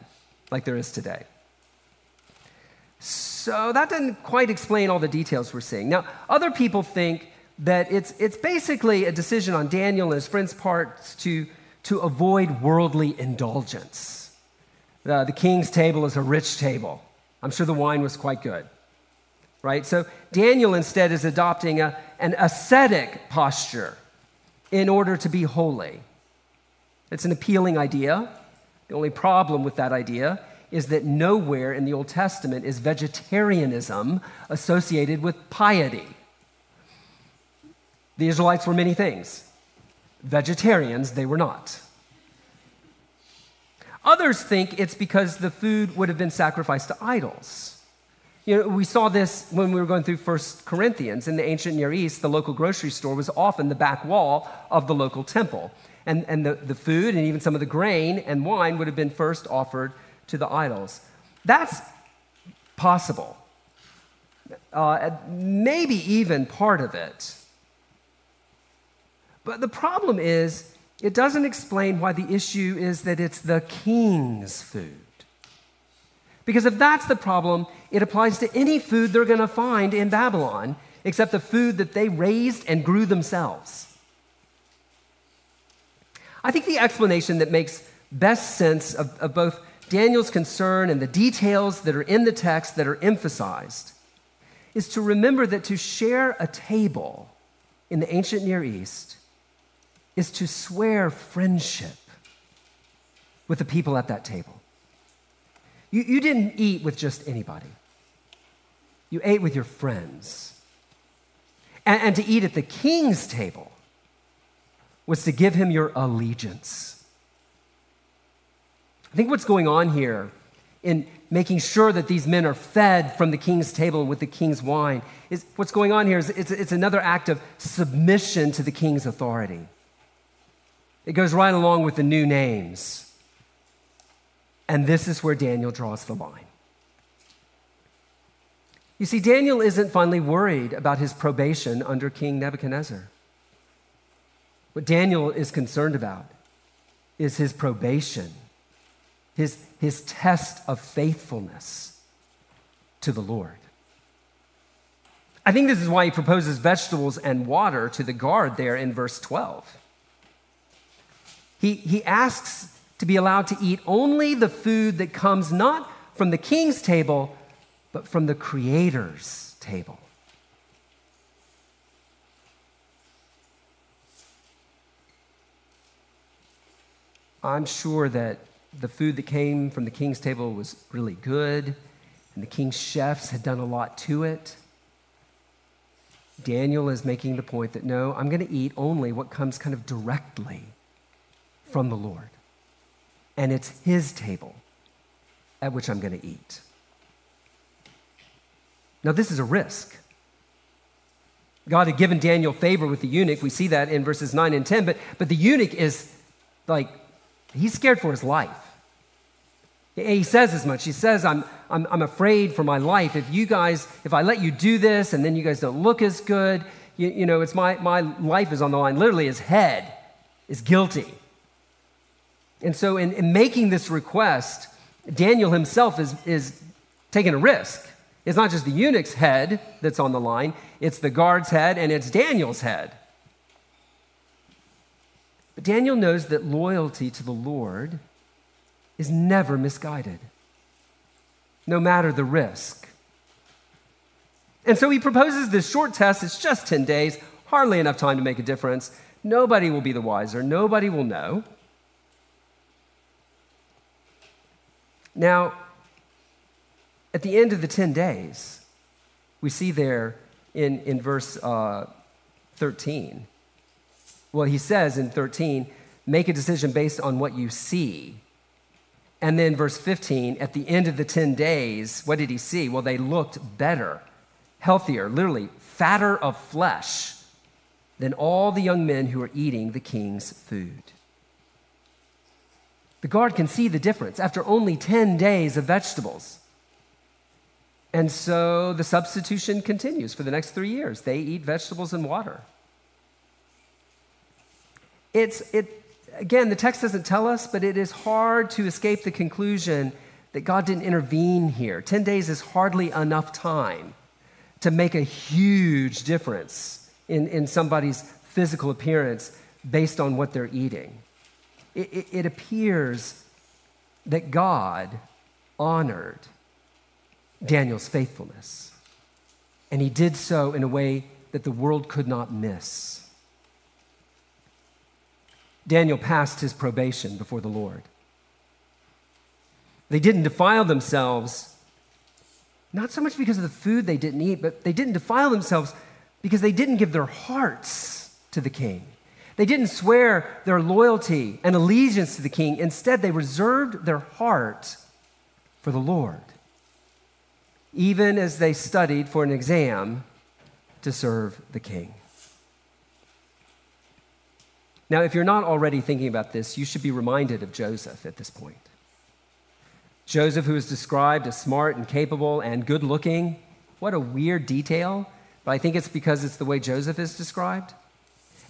[0.51, 1.23] like there is today.
[2.99, 5.89] So that doesn't quite explain all the details we're seeing.
[5.89, 7.27] Now, other people think
[7.59, 11.47] that it's, it's basically a decision on Daniel and his friends' parts to,
[11.83, 14.35] to avoid worldly indulgence.
[15.03, 17.01] The king's table is a rich table.
[17.41, 18.67] I'm sure the wine was quite good,
[19.61, 19.85] right?
[19.85, 23.97] So Daniel instead is adopting a, an ascetic posture
[24.69, 26.01] in order to be holy.
[27.11, 28.29] It's an appealing idea.
[28.87, 30.41] The only problem with that idea
[30.71, 36.07] is that nowhere in the Old Testament is vegetarianism associated with piety.
[38.17, 39.49] The Israelites were many things.
[40.23, 41.79] Vegetarians, they were not.
[44.03, 47.81] Others think it's because the food would have been sacrificed to idols.
[48.45, 51.27] You know, we saw this when we were going through 1 Corinthians.
[51.27, 54.87] In the ancient Near East, the local grocery store was often the back wall of
[54.87, 55.71] the local temple
[56.07, 58.95] and, and the, the food and even some of the grain and wine would have
[58.95, 59.91] been first offered
[60.27, 61.01] to the idols.
[61.45, 61.81] That's
[62.77, 63.37] possible.
[64.71, 67.35] Uh, maybe even part of it.
[69.43, 74.61] But the problem is, it doesn't explain why the issue is that it's the king's
[74.61, 74.95] food.
[76.45, 80.09] Because if that's the problem, it applies to any food they're going to find in
[80.09, 83.86] Babylon, except the food that they raised and grew themselves.
[86.47, 91.05] I think the explanation that makes best sense of, of both Daniel's concern and the
[91.05, 93.91] details that are in the text that are emphasized
[94.73, 97.29] is to remember that to share a table
[97.89, 99.17] in the ancient Near East
[100.15, 101.97] is to swear friendship
[103.49, 104.61] with the people at that table.
[105.91, 107.73] You, you didn't eat with just anybody,
[109.09, 110.61] you ate with your friends.
[111.85, 113.69] And, and to eat at the king's table
[115.07, 117.03] was to give him your allegiance.
[119.11, 120.29] I think what's going on here
[120.83, 124.61] in making sure that these men are fed from the king's table with the king's
[124.61, 128.71] wine is what's going on here is it's, it's another act of submission to the
[128.71, 129.67] king's authority.
[131.05, 133.11] It goes right along with the new names.
[134.67, 136.45] And this is where Daniel draws the line.
[138.99, 143.07] You see, Daniel isn't finally worried about his probation under King Nebuchadnezzar.
[144.77, 146.27] What Daniel is concerned about
[147.17, 148.31] is his probation,
[149.35, 151.99] his, his test of faithfulness
[153.01, 153.57] to the Lord.
[155.43, 158.93] I think this is why he proposes vegetables and water to the guard there in
[158.93, 159.77] verse 12.
[161.59, 166.29] He, he asks to be allowed to eat only the food that comes not from
[166.29, 167.35] the king's table,
[167.91, 169.97] but from the Creator's table.
[177.47, 178.39] I'm sure that
[178.77, 181.75] the food that came from the king's table was really good,
[182.35, 184.55] and the king's chefs had done a lot to it.
[186.43, 189.73] Daniel is making the point that no, I'm going to eat only what comes kind
[189.73, 190.65] of directly
[191.65, 192.29] from the Lord.
[193.37, 194.55] and it's his table
[195.61, 196.61] at which I'm going to eat.
[199.03, 199.95] Now, this is a risk.
[201.69, 203.43] God had given Daniel favor with the eunuch.
[203.43, 204.85] We see that in verses 9 and 10.
[204.85, 206.11] But, but the eunuch is
[206.67, 206.89] like,
[207.53, 208.67] he's scared for his life.
[209.95, 210.83] He says as much.
[210.83, 213.15] He says, I'm, I'm, I'm afraid for my life.
[213.15, 216.03] If you guys, if I let you do this and then you guys don't look
[216.03, 216.63] as good,
[216.97, 218.97] you, you know, it's my, my life is on the line.
[218.97, 219.91] Literally, his head
[220.47, 221.11] is guilty.
[222.61, 224.67] And so, in, in making this request,
[225.11, 226.61] Daniel himself is, is
[227.11, 227.89] taking a risk.
[228.25, 231.91] It's not just the eunuch's head that's on the line, it's the guard's head and
[231.91, 232.91] it's Daniel's head.
[235.57, 237.97] But Daniel knows that loyalty to the Lord
[238.99, 240.19] is never misguided,
[241.65, 242.87] no matter the risk.
[244.67, 246.21] And so he proposes this short test.
[246.21, 248.91] It's just 10 days, hardly enough time to make a difference.
[249.23, 251.43] Nobody will be the wiser, nobody will know.
[255.15, 255.53] Now,
[257.15, 258.63] at the end of the 10 days,
[259.41, 260.17] we see there
[260.53, 261.87] in, in verse uh,
[262.57, 263.25] 13,
[264.31, 265.67] well, he says in 13,
[266.05, 268.15] make a decision based on what you see.
[269.21, 272.69] And then verse 15, at the end of the 10 days, what did he see?
[272.69, 274.01] Well, they looked better,
[274.59, 277.15] healthier, literally fatter of flesh
[277.99, 280.83] than all the young men who were eating the king's food.
[283.01, 286.39] The guard can see the difference after only 10 days of vegetables.
[287.93, 291.01] And so the substitution continues for the next three years.
[291.01, 292.41] They eat vegetables and water.
[295.17, 295.83] It's, it,
[296.15, 299.91] again, the text doesn't tell us, but it is hard to escape the conclusion
[300.33, 301.81] that God didn't intervene here.
[301.81, 303.93] 10 days is hardly enough time
[304.59, 309.37] to make a huge difference in, in somebody's physical appearance
[309.69, 310.99] based on what they're eating
[311.77, 313.23] it, it, it appears
[314.05, 314.97] that God
[315.59, 316.19] honored
[317.45, 318.71] Daniel's faithfulness.
[319.69, 323.06] And he did so in a way that the world could not miss.
[325.67, 327.83] Daniel passed his probation before the Lord.
[329.89, 331.55] They didn't defile themselves,
[332.73, 335.73] not so much because of the food they didn't eat, but they didn't defile themselves
[336.21, 338.83] because they didn't give their hearts to the king.
[339.35, 342.57] They didn't swear their loyalty and allegiance to the king.
[342.57, 344.77] Instead, they reserved their heart
[345.61, 346.21] for the Lord,
[347.73, 350.03] even as they studied for an exam
[350.81, 351.93] to serve the king.
[354.89, 358.15] Now, if you're not already thinking about this, you should be reminded of Joseph at
[358.15, 358.57] this point.
[360.05, 363.37] Joseph, who is described as smart and capable and good looking.
[363.79, 365.09] What a weird detail,
[365.43, 367.73] but I think it's because it's the way Joseph is described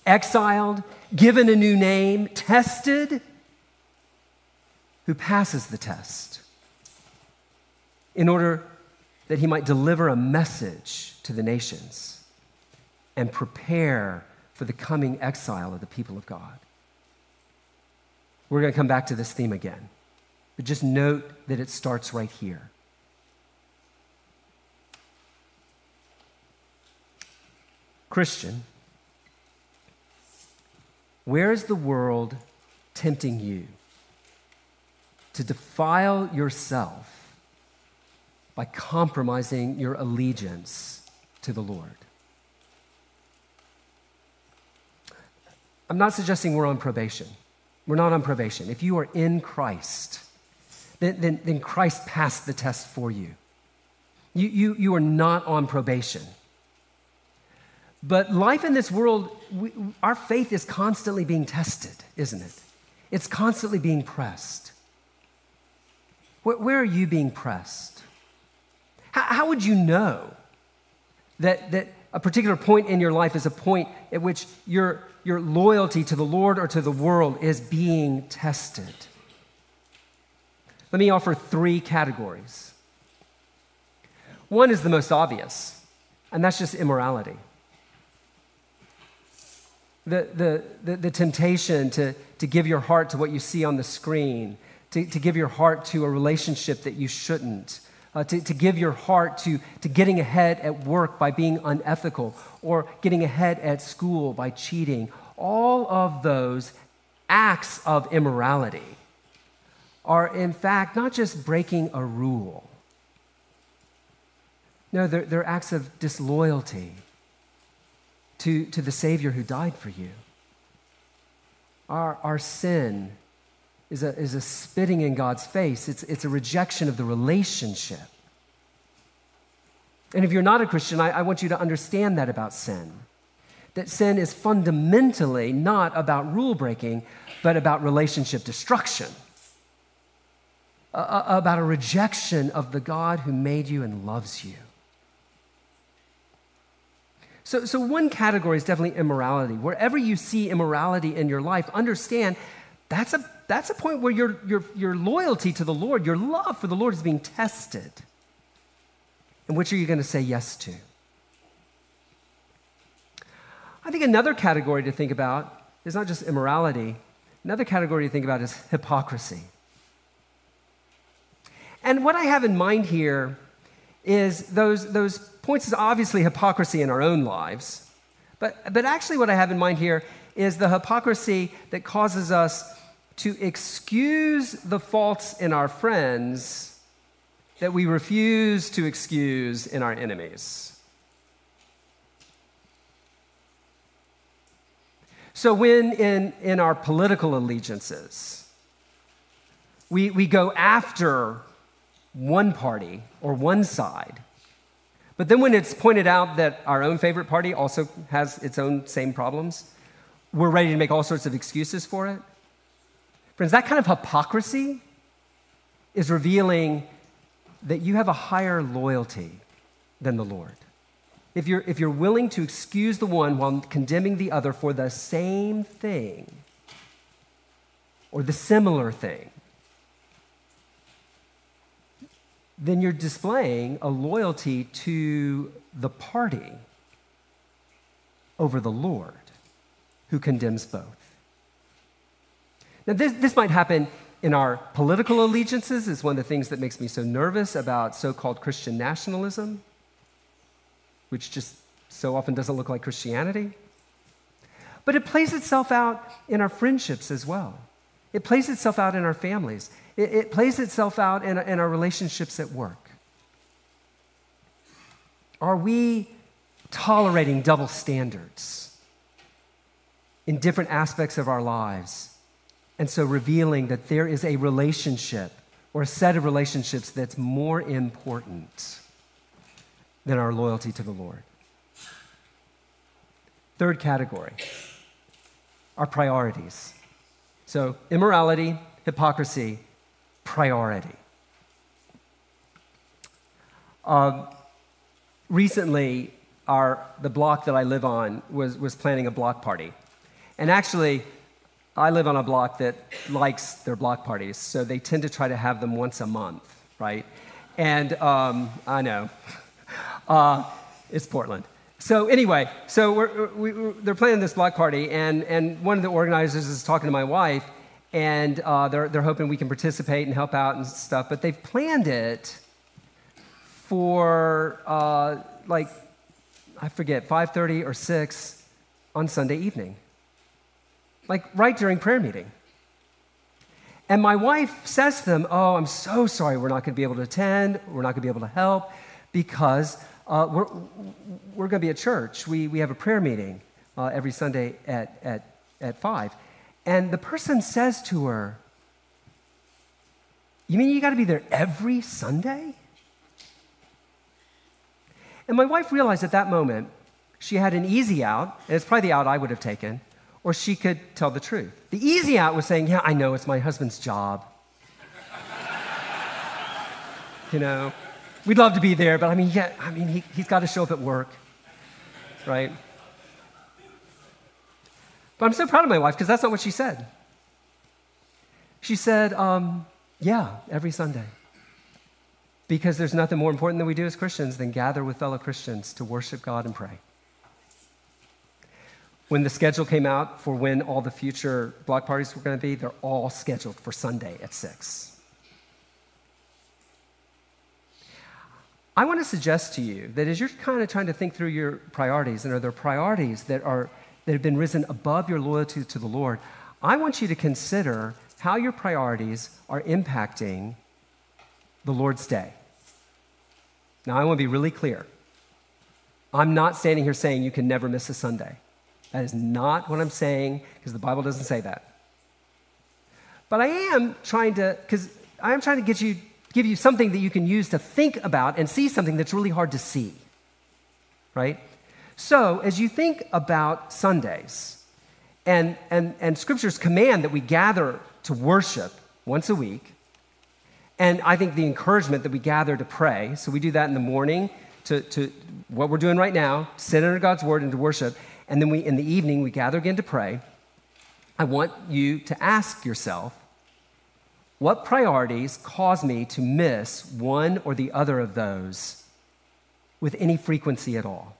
[0.07, 0.81] exiled,
[1.13, 3.21] given a new name, tested,
[5.05, 6.41] who passes the test
[8.15, 8.63] in order
[9.27, 12.23] that he might deliver a message to the nations
[13.15, 14.25] and prepare
[14.57, 16.57] for the coming exile of the people of God.
[18.49, 19.89] We're going to come back to this theme again,
[20.55, 22.71] but just note that it starts right here.
[28.09, 28.63] Christian,
[31.23, 32.35] where is the world
[32.95, 33.67] tempting you
[35.33, 37.31] to defile yourself
[38.55, 41.05] by compromising your allegiance
[41.43, 41.96] to the Lord?
[45.89, 47.27] I'm not suggesting we're on probation.
[47.85, 48.69] We're not on probation.
[48.69, 50.19] If you are in Christ,
[50.99, 53.35] then, then, then Christ passed the test for you.
[54.33, 54.75] You, you.
[54.75, 56.21] you are not on probation.
[58.03, 59.71] But life in this world, we,
[60.03, 62.53] our faith is constantly being tested, isn't it?
[63.09, 64.71] It's constantly being pressed.
[66.43, 68.03] Where, where are you being pressed?
[69.11, 70.33] How, how would you know
[71.39, 75.41] that, that a particular point in your life is a point at which your, your
[75.41, 78.95] loyalty to the Lord or to the world is being tested?
[80.91, 82.73] Let me offer three categories.
[84.49, 85.83] One is the most obvious,
[86.31, 87.37] and that's just immorality
[90.07, 93.75] the, the, the, the, temptation to, to give your heart to what you see on
[93.75, 94.57] the screen,
[94.91, 97.81] to, to give your heart to a relationship that you shouldn't,
[98.17, 102.35] uh, to, to give your heart to, to getting ahead at work by being unethical,
[102.63, 105.07] or getting ahead at school by cheating.
[105.37, 106.73] All of those
[107.29, 108.97] acts of immorality
[110.03, 112.67] are, in fact, not just breaking a rule.
[114.91, 116.93] No, they're, they're acts of disloyalty
[118.39, 120.09] to, to the Savior who died for you.
[121.87, 123.11] Our, our sin
[123.89, 127.99] is a, is a spitting in God's face, it's, it's a rejection of the relationship.
[130.13, 132.91] And if you're not a Christian, I, I want you to understand that about sin.
[133.73, 137.03] That sin is fundamentally not about rule breaking,
[137.43, 139.07] but about relationship destruction,
[140.93, 144.55] about a rejection of the God who made you and loves you.
[147.43, 149.53] So, so, one category is definitely immorality.
[149.53, 152.35] Wherever you see immorality in your life, understand
[152.89, 156.57] that's a, that's a point where your, your, your loyalty to the Lord, your love
[156.57, 157.91] for the Lord is being tested.
[159.47, 160.73] And which are you going to say yes to?
[163.85, 166.97] I think another category to think about is not just immorality,
[167.45, 169.43] another category to think about is hypocrisy.
[171.81, 173.37] And what I have in mind here
[174.03, 177.89] is those, those points is obviously hypocrisy in our own lives.
[178.39, 180.03] But, but actually, what I have in mind here
[180.35, 182.77] is the hypocrisy that causes us
[183.17, 186.79] to excuse the faults in our friends
[187.59, 190.79] that we refuse to excuse in our enemies.
[195.33, 198.47] So, when in, in our political allegiances,
[199.89, 201.41] we, we go after
[202.13, 204.21] one party or one side,
[205.15, 208.85] but then when it's pointed out that our own favorite party also has its own
[208.87, 209.71] same problems,
[210.33, 212.19] we're ready to make all sorts of excuses for it.
[213.37, 214.81] Friends, that kind of hypocrisy
[215.93, 216.87] is revealing
[217.61, 219.39] that you have a higher loyalty
[220.01, 220.55] than the Lord.
[221.35, 224.89] If you're, if you're willing to excuse the one while condemning the other for the
[224.89, 226.31] same thing
[228.11, 229.29] or the similar thing,
[232.57, 236.53] then you're displaying a loyalty to the party
[238.39, 239.13] over the Lord
[240.09, 241.06] who condemns both.
[242.87, 243.87] Now, this, this might happen
[244.23, 247.95] in our political allegiances, is one of the things that makes me so nervous about
[247.95, 249.61] so called Christian nationalism,
[251.09, 251.57] which just
[251.89, 253.51] so often doesn't look like Christianity.
[254.85, 257.59] But it plays itself out in our friendships as well.
[258.13, 259.69] It plays itself out in our families.
[259.97, 262.89] It, it plays itself out in, in our relationships at work.
[265.41, 266.07] Are we
[266.71, 268.75] tolerating double standards
[270.25, 272.16] in different aspects of our lives?
[272.79, 275.31] And so revealing that there is a relationship
[275.73, 278.79] or a set of relationships that's more important
[280.05, 281.23] than our loyalty to the Lord.
[283.57, 284.33] Third category
[285.77, 286.73] our priorities.
[287.45, 289.59] So, immorality, hypocrisy,
[290.23, 290.95] priority.
[293.85, 294.25] Uh,
[295.29, 296.11] recently,
[296.47, 299.71] our, the block that I live on was, was planning a block party.
[300.37, 301.03] And actually,
[301.77, 302.75] I live on a block that
[303.07, 306.41] likes their block parties, so they tend to try to have them once a month,
[306.79, 307.05] right?
[307.55, 309.11] And um, I know,
[310.07, 310.43] uh,
[310.91, 311.43] it's Portland.
[311.77, 315.83] So anyway, so we're, we, are they're planning this block party, and, and one of
[315.83, 317.45] the organizers is talking to my wife,
[317.93, 321.09] and uh, they're, they're hoping we can participate and help out and stuff.
[321.09, 322.39] But they've planned it
[323.43, 325.67] for uh, like
[326.59, 328.43] I forget 5:30 or 6
[328.95, 329.75] on Sunday evening
[331.07, 332.31] like right during prayer meeting.
[333.89, 336.83] And my wife says to them, Oh, I'm so sorry we're not going to be
[336.83, 338.71] able to attend, we're not going to be able to help
[339.11, 339.77] because
[340.07, 340.45] uh, we're,
[341.35, 342.27] we're going to be at church.
[342.27, 343.41] We, we have a prayer meeting
[343.77, 346.15] uh, every Sunday at, at, at 5.
[346.65, 348.37] And the person says to her,
[350.47, 352.55] You mean you got to be there every Sunday?
[355.27, 356.69] And my wife realized at that moment
[357.19, 359.81] she had an easy out, and it's probably the out I would have taken
[360.27, 361.53] or she could tell the truth.
[361.69, 364.25] The easy out was saying, Yeah, I know, it's my husband's job.
[367.31, 367.71] you know,
[368.25, 370.47] we'd love to be there, but I mean, yeah, I mean, he, he's got to
[370.47, 371.07] show up at work,
[372.25, 372.51] right?
[375.17, 376.87] But I'm so proud of my wife because that's not what she said.
[378.59, 379.65] She said, um,
[380.01, 381.05] Yeah, every Sunday.
[382.49, 385.71] Because there's nothing more important than we do as Christians than gather with fellow Christians
[385.75, 386.79] to worship God and pray.
[389.09, 392.41] When the schedule came out for when all the future block parties were going to
[392.41, 394.97] be, they're all scheduled for Sunday at 6.
[398.75, 401.29] I want to suggest to you that as you're kind of trying to think through
[401.29, 403.69] your priorities, and are there priorities that, are,
[404.05, 406.19] that have been risen above your loyalty to the Lord,
[406.61, 410.55] I want you to consider how your priorities are impacting
[411.63, 412.33] the Lord's day.
[413.85, 414.85] Now, I want to be really clear.
[416.13, 418.37] I'm not standing here saying you can never miss a Sunday.
[418.91, 421.63] That is not what I'm saying because the Bible doesn't say that.
[423.29, 424.89] But I am trying to, because
[425.21, 425.97] I am trying to get you,
[426.33, 429.29] give you something that you can use to think about and see something that's really
[429.29, 429.93] hard to see,
[431.13, 431.39] right?
[431.95, 434.63] So as you think about Sundays,
[435.25, 438.71] and, and, and scriptures command that we gather to worship
[439.05, 439.73] once a week,
[440.79, 443.73] and I think the encouragement that we gather to pray, so we do that in
[443.73, 444.29] the morning
[444.65, 445.11] to, to
[445.49, 448.59] what we're doing right now, sit under God's word and to worship, and then we
[448.59, 450.19] in the evening we gather again to pray.
[451.19, 453.13] I want you to ask yourself,
[454.39, 458.83] what priorities cause me to miss one or the other of those
[459.79, 461.15] with any frequency at all?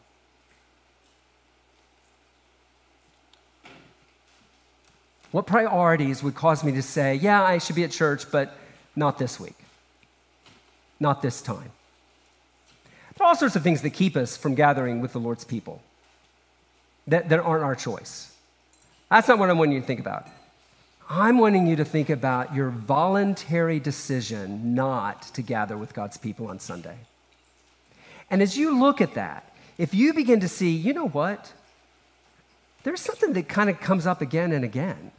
[5.31, 8.55] What priorities would cause me to say, yeah, I should be at church, but
[8.95, 9.57] not this week,
[10.99, 11.71] not this time?
[13.15, 15.81] There are all sorts of things that keep us from gathering with the Lord's people
[17.07, 18.33] that, that aren't our choice.
[19.09, 20.27] That's not what I'm wanting you to think about.
[21.09, 26.47] I'm wanting you to think about your voluntary decision not to gather with God's people
[26.47, 26.97] on Sunday.
[28.29, 31.53] And as you look at that, if you begin to see, you know what?
[32.83, 35.11] There's something that kind of comes up again and again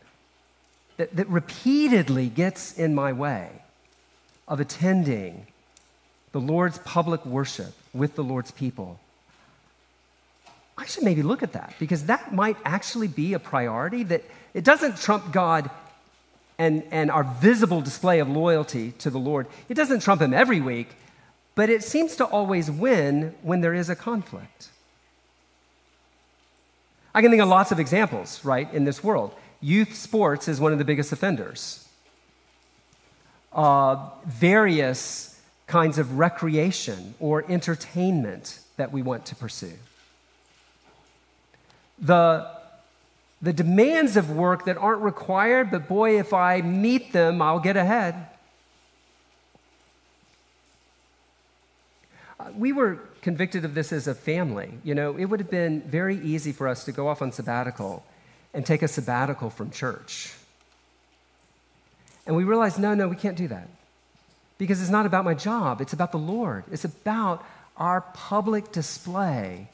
[0.98, 3.62] that, that repeatedly gets in my way
[4.46, 5.46] of attending
[6.32, 9.00] the Lord's public worship with the Lord's people.
[10.78, 14.22] I should maybe look at that because that might actually be a priority that
[14.54, 15.70] it doesn't trump God
[16.56, 19.48] and, and our visible display of loyalty to the Lord.
[19.68, 20.88] It doesn't trump Him every week,
[21.56, 24.68] but it seems to always win when there is a conflict.
[27.12, 29.34] I can think of lots of examples, right, in this world.
[29.60, 31.88] Youth sports is one of the biggest offenders.
[33.52, 39.72] Uh, various kinds of recreation or entertainment that we want to pursue.
[42.00, 42.48] The,
[43.42, 47.76] the demands of work that aren't required, but boy, if I meet them, I'll get
[47.76, 48.26] ahead.
[52.38, 54.70] Uh, we were convicted of this as a family.
[54.84, 58.04] You know, it would have been very easy for us to go off on sabbatical
[58.54, 60.34] and take a sabbatical from church.
[62.26, 63.68] And we realized, no, no, we can't do that.
[64.58, 66.64] Because it's not about my job, it's about the Lord.
[66.70, 67.44] It's about
[67.76, 69.68] our public display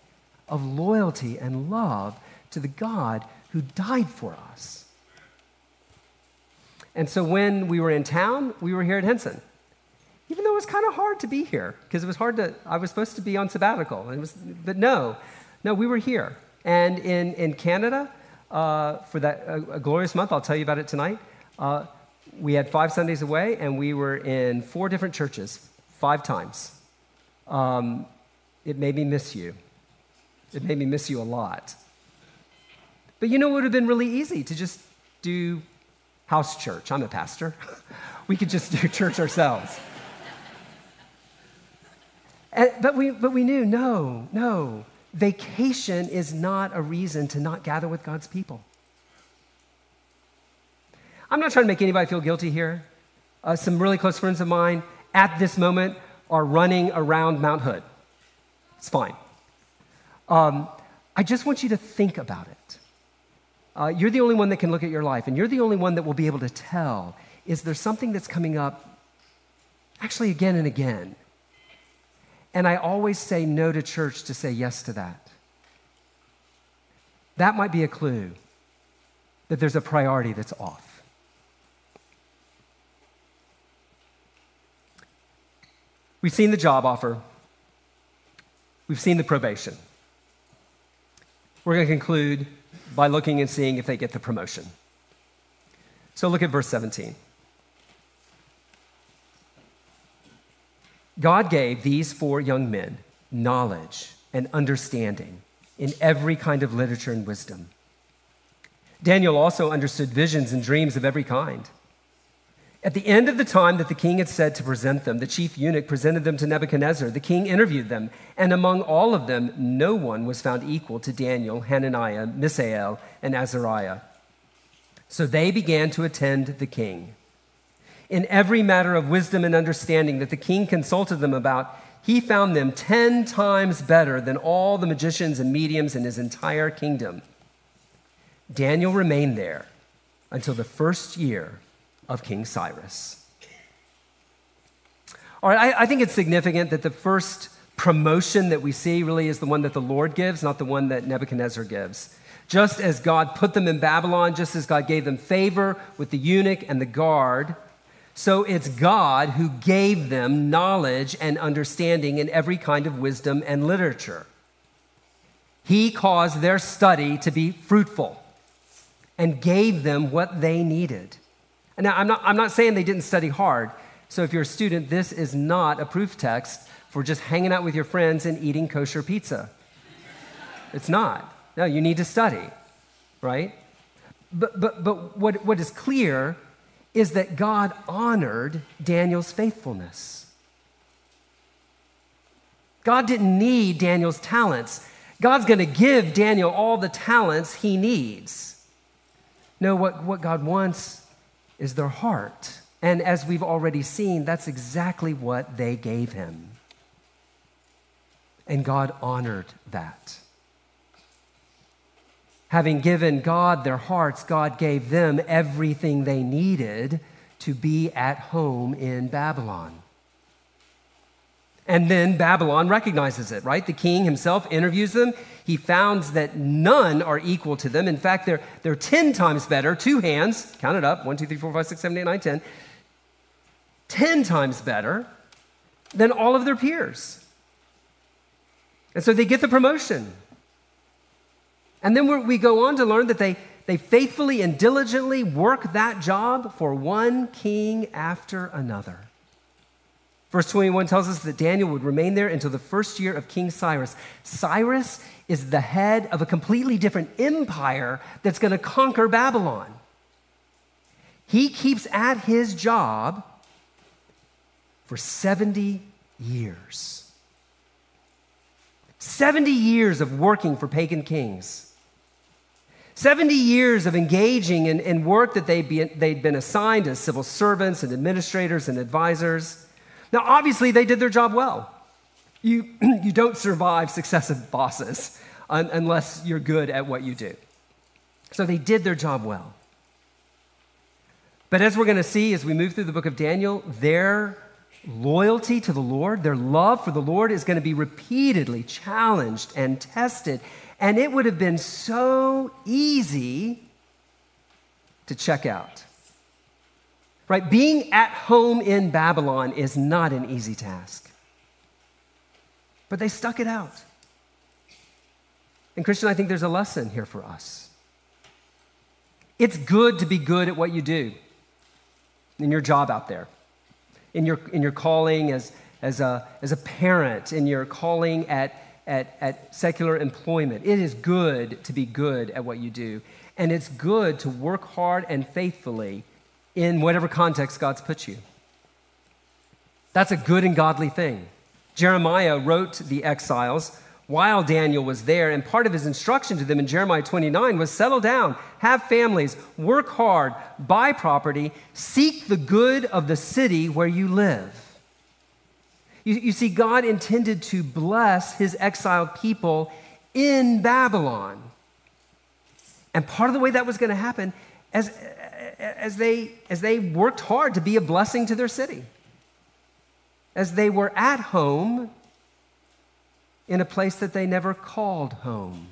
[0.49, 2.19] of loyalty and love
[2.51, 4.85] to the God who died for us.
[6.95, 9.41] And so when we were in town, we were here at Hinson.
[10.29, 12.55] Even though it was kind of hard to be here, because it was hard to,
[12.65, 14.11] I was supposed to be on sabbatical.
[14.11, 15.17] It was, but no,
[15.63, 16.37] no, we were here.
[16.65, 18.11] And in, in Canada,
[18.51, 21.19] uh, for that a, a, glorious month, I'll tell you about it tonight.
[21.59, 21.87] Uh,
[22.39, 25.69] we had five Sundays away, and we were in four different churches,
[25.99, 26.73] five times.
[27.47, 28.07] Um,
[28.65, 29.55] it made me miss you.
[30.55, 31.75] It made me miss you a lot.
[33.21, 34.81] But you know, it would have been really easy to just
[35.23, 35.63] do
[36.27, 36.93] house church.
[36.93, 37.55] I'm a pastor.
[38.29, 39.79] we could just do church ourselves.
[42.53, 47.65] And, but, we, but we knew no, no, vacation is not a reason to not
[47.65, 48.63] gather with God's people.
[51.31, 52.85] I'm not trying to make anybody feel guilty here.
[53.43, 55.97] Uh, some really close friends of mine at this moment
[56.31, 57.83] are running around Mount Hood.
[58.79, 59.15] It's fine.
[60.29, 60.69] Um,
[61.17, 62.79] I just want you to think about it.
[63.77, 65.77] Uh, you're the only one that can look at your life, and you're the only
[65.77, 67.17] one that will be able to tell
[67.47, 68.99] is there something that's coming up
[70.01, 71.15] actually again and again?
[72.55, 75.29] And I always say no to church to say yes to that.
[77.37, 78.31] That might be a clue
[79.49, 81.03] that there's a priority that's off.
[86.23, 87.21] We've seen the job offer,
[88.89, 89.77] we've seen the probation.
[91.65, 92.47] We're going to conclude
[92.95, 94.67] by looking and seeing if they get the promotion.
[96.15, 97.15] So look at verse 17.
[101.21, 102.99] God gave these four young men
[103.31, 105.43] knowledge and understanding
[105.79, 107.69] in every kind of literature and wisdom.
[109.03, 111.69] Daniel also understood visions and dreams of every kind.
[112.85, 115.27] At the end of the time that the king had said to present them, the
[115.27, 117.09] chief eunuch presented them to Nebuchadnezzar.
[117.09, 121.13] The king interviewed them, and among all of them, no one was found equal to
[121.13, 124.01] Daniel, Hananiah, Mishael, and Azariah.
[125.09, 127.15] So they began to attend the king.
[128.11, 132.55] In every matter of wisdom and understanding that the king consulted them about, he found
[132.55, 137.23] them ten times better than all the magicians and mediums in his entire kingdom.
[138.53, 139.69] Daniel remained there
[140.31, 141.61] until the first year
[142.09, 143.25] of King Cyrus.
[145.43, 149.29] All right, I, I think it's significant that the first promotion that we see really
[149.29, 152.17] is the one that the Lord gives, not the one that Nebuchadnezzar gives.
[152.49, 156.19] Just as God put them in Babylon, just as God gave them favor with the
[156.19, 157.57] eunuch and the guard,
[158.15, 163.67] so it's God who gave them knowledge and understanding in every kind of wisdom and
[163.67, 164.27] literature.
[165.65, 168.23] He caused their study to be fruitful
[169.19, 171.17] and gave them what they needed.
[171.77, 173.71] And now, I'm not, I'm not saying they didn't study hard.
[174.09, 177.65] So if you're a student, this is not a proof text for just hanging out
[177.65, 179.51] with your friends and eating kosher pizza.
[180.73, 181.33] It's not.
[181.57, 182.51] No, you need to study,
[183.21, 183.55] right?
[184.33, 186.37] But, but, but what, what is clear
[186.93, 190.27] is that God honored Daniel's faithfulness.
[192.85, 194.87] God didn't need Daniel's talents.
[195.21, 198.65] God's going to give Daniel all the talents he needs.
[199.59, 201.04] No, what, what God wants
[201.65, 202.61] is their heart.
[202.81, 206.51] And as we've already seen, that's exactly what they gave him.
[208.47, 210.19] And God honored that.
[212.49, 217.01] Having given God their hearts, God gave them everything they needed
[217.41, 219.81] to be at home in Babylon.
[221.67, 223.67] And then Babylon recognizes it, right?
[223.67, 225.15] The king himself interviews them.
[225.45, 227.89] He finds that none are equal to them.
[227.89, 231.37] In fact, they're, they're 10 times better, two hands, count it up 1, 2, 3,
[231.37, 232.43] 4, 5, 6, 7, 8, 9, 10.
[233.89, 235.07] 10 times better
[235.95, 237.25] than all of their peers.
[238.95, 240.13] And so they get the promotion.
[241.83, 243.37] And then we go on to learn that they,
[243.67, 249.01] they faithfully and diligently work that job for one king after another.
[250.35, 253.53] Verse 21 tells us that Daniel would remain there until the first year of King
[253.53, 253.95] Cyrus.
[254.25, 259.73] Cyrus is the head of a completely different empire that's going to conquer Babylon.
[261.29, 263.25] He keeps at his job
[264.87, 265.81] for 70
[266.19, 267.13] years.
[268.99, 271.73] 70 years of working for pagan kings.
[272.97, 277.23] 70 years of engaging in, in work that they'd, be, they'd been assigned as civil
[277.23, 279.64] servants and administrators and advisors.
[280.13, 281.73] Now, obviously, they did their job well.
[282.43, 282.69] You,
[283.03, 287.35] you don't survive successive bosses un, unless you're good at what you do.
[288.33, 289.55] So they did their job well.
[291.51, 294.37] But as we're going to see as we move through the book of Daniel, their
[294.87, 299.53] loyalty to the Lord, their love for the Lord is going to be repeatedly challenged
[299.57, 300.41] and tested.
[300.81, 303.63] And it would have been so easy
[305.07, 305.84] to check out.
[307.27, 307.49] Right?
[307.49, 311.11] Being at home in Babylon is not an easy task.
[312.89, 313.83] But they stuck it out.
[315.77, 317.71] And Christian, I think there's a lesson here for us.
[319.39, 321.13] It's good to be good at what you do
[322.39, 323.27] in your job out there,
[324.13, 325.51] in your, in your calling as,
[325.83, 328.55] as, a, as a parent, in your calling at,
[328.87, 330.65] at, at secular employment.
[330.65, 333.01] It is good to be good at what you do.
[333.37, 336.05] And it's good to work hard and faithfully
[336.55, 338.19] in whatever context God's put you.
[339.93, 341.27] That's a good and godly thing.
[341.75, 346.59] Jeremiah wrote the exiles while Daniel was there, and part of his instruction to them
[346.59, 352.85] in Jeremiah 29 was settle down, have families, work hard, buy property, seek the good
[352.87, 354.77] of the city where you live.
[356.05, 359.73] You, you see, God intended to bless his exiled people
[360.13, 361.43] in Babylon.
[362.93, 364.35] And part of the way that was going to happen,
[364.73, 364.97] as,
[365.65, 368.85] as they, as they worked hard to be a blessing to their city,
[370.35, 371.91] as they were at home
[373.49, 375.69] in a place that they never called home.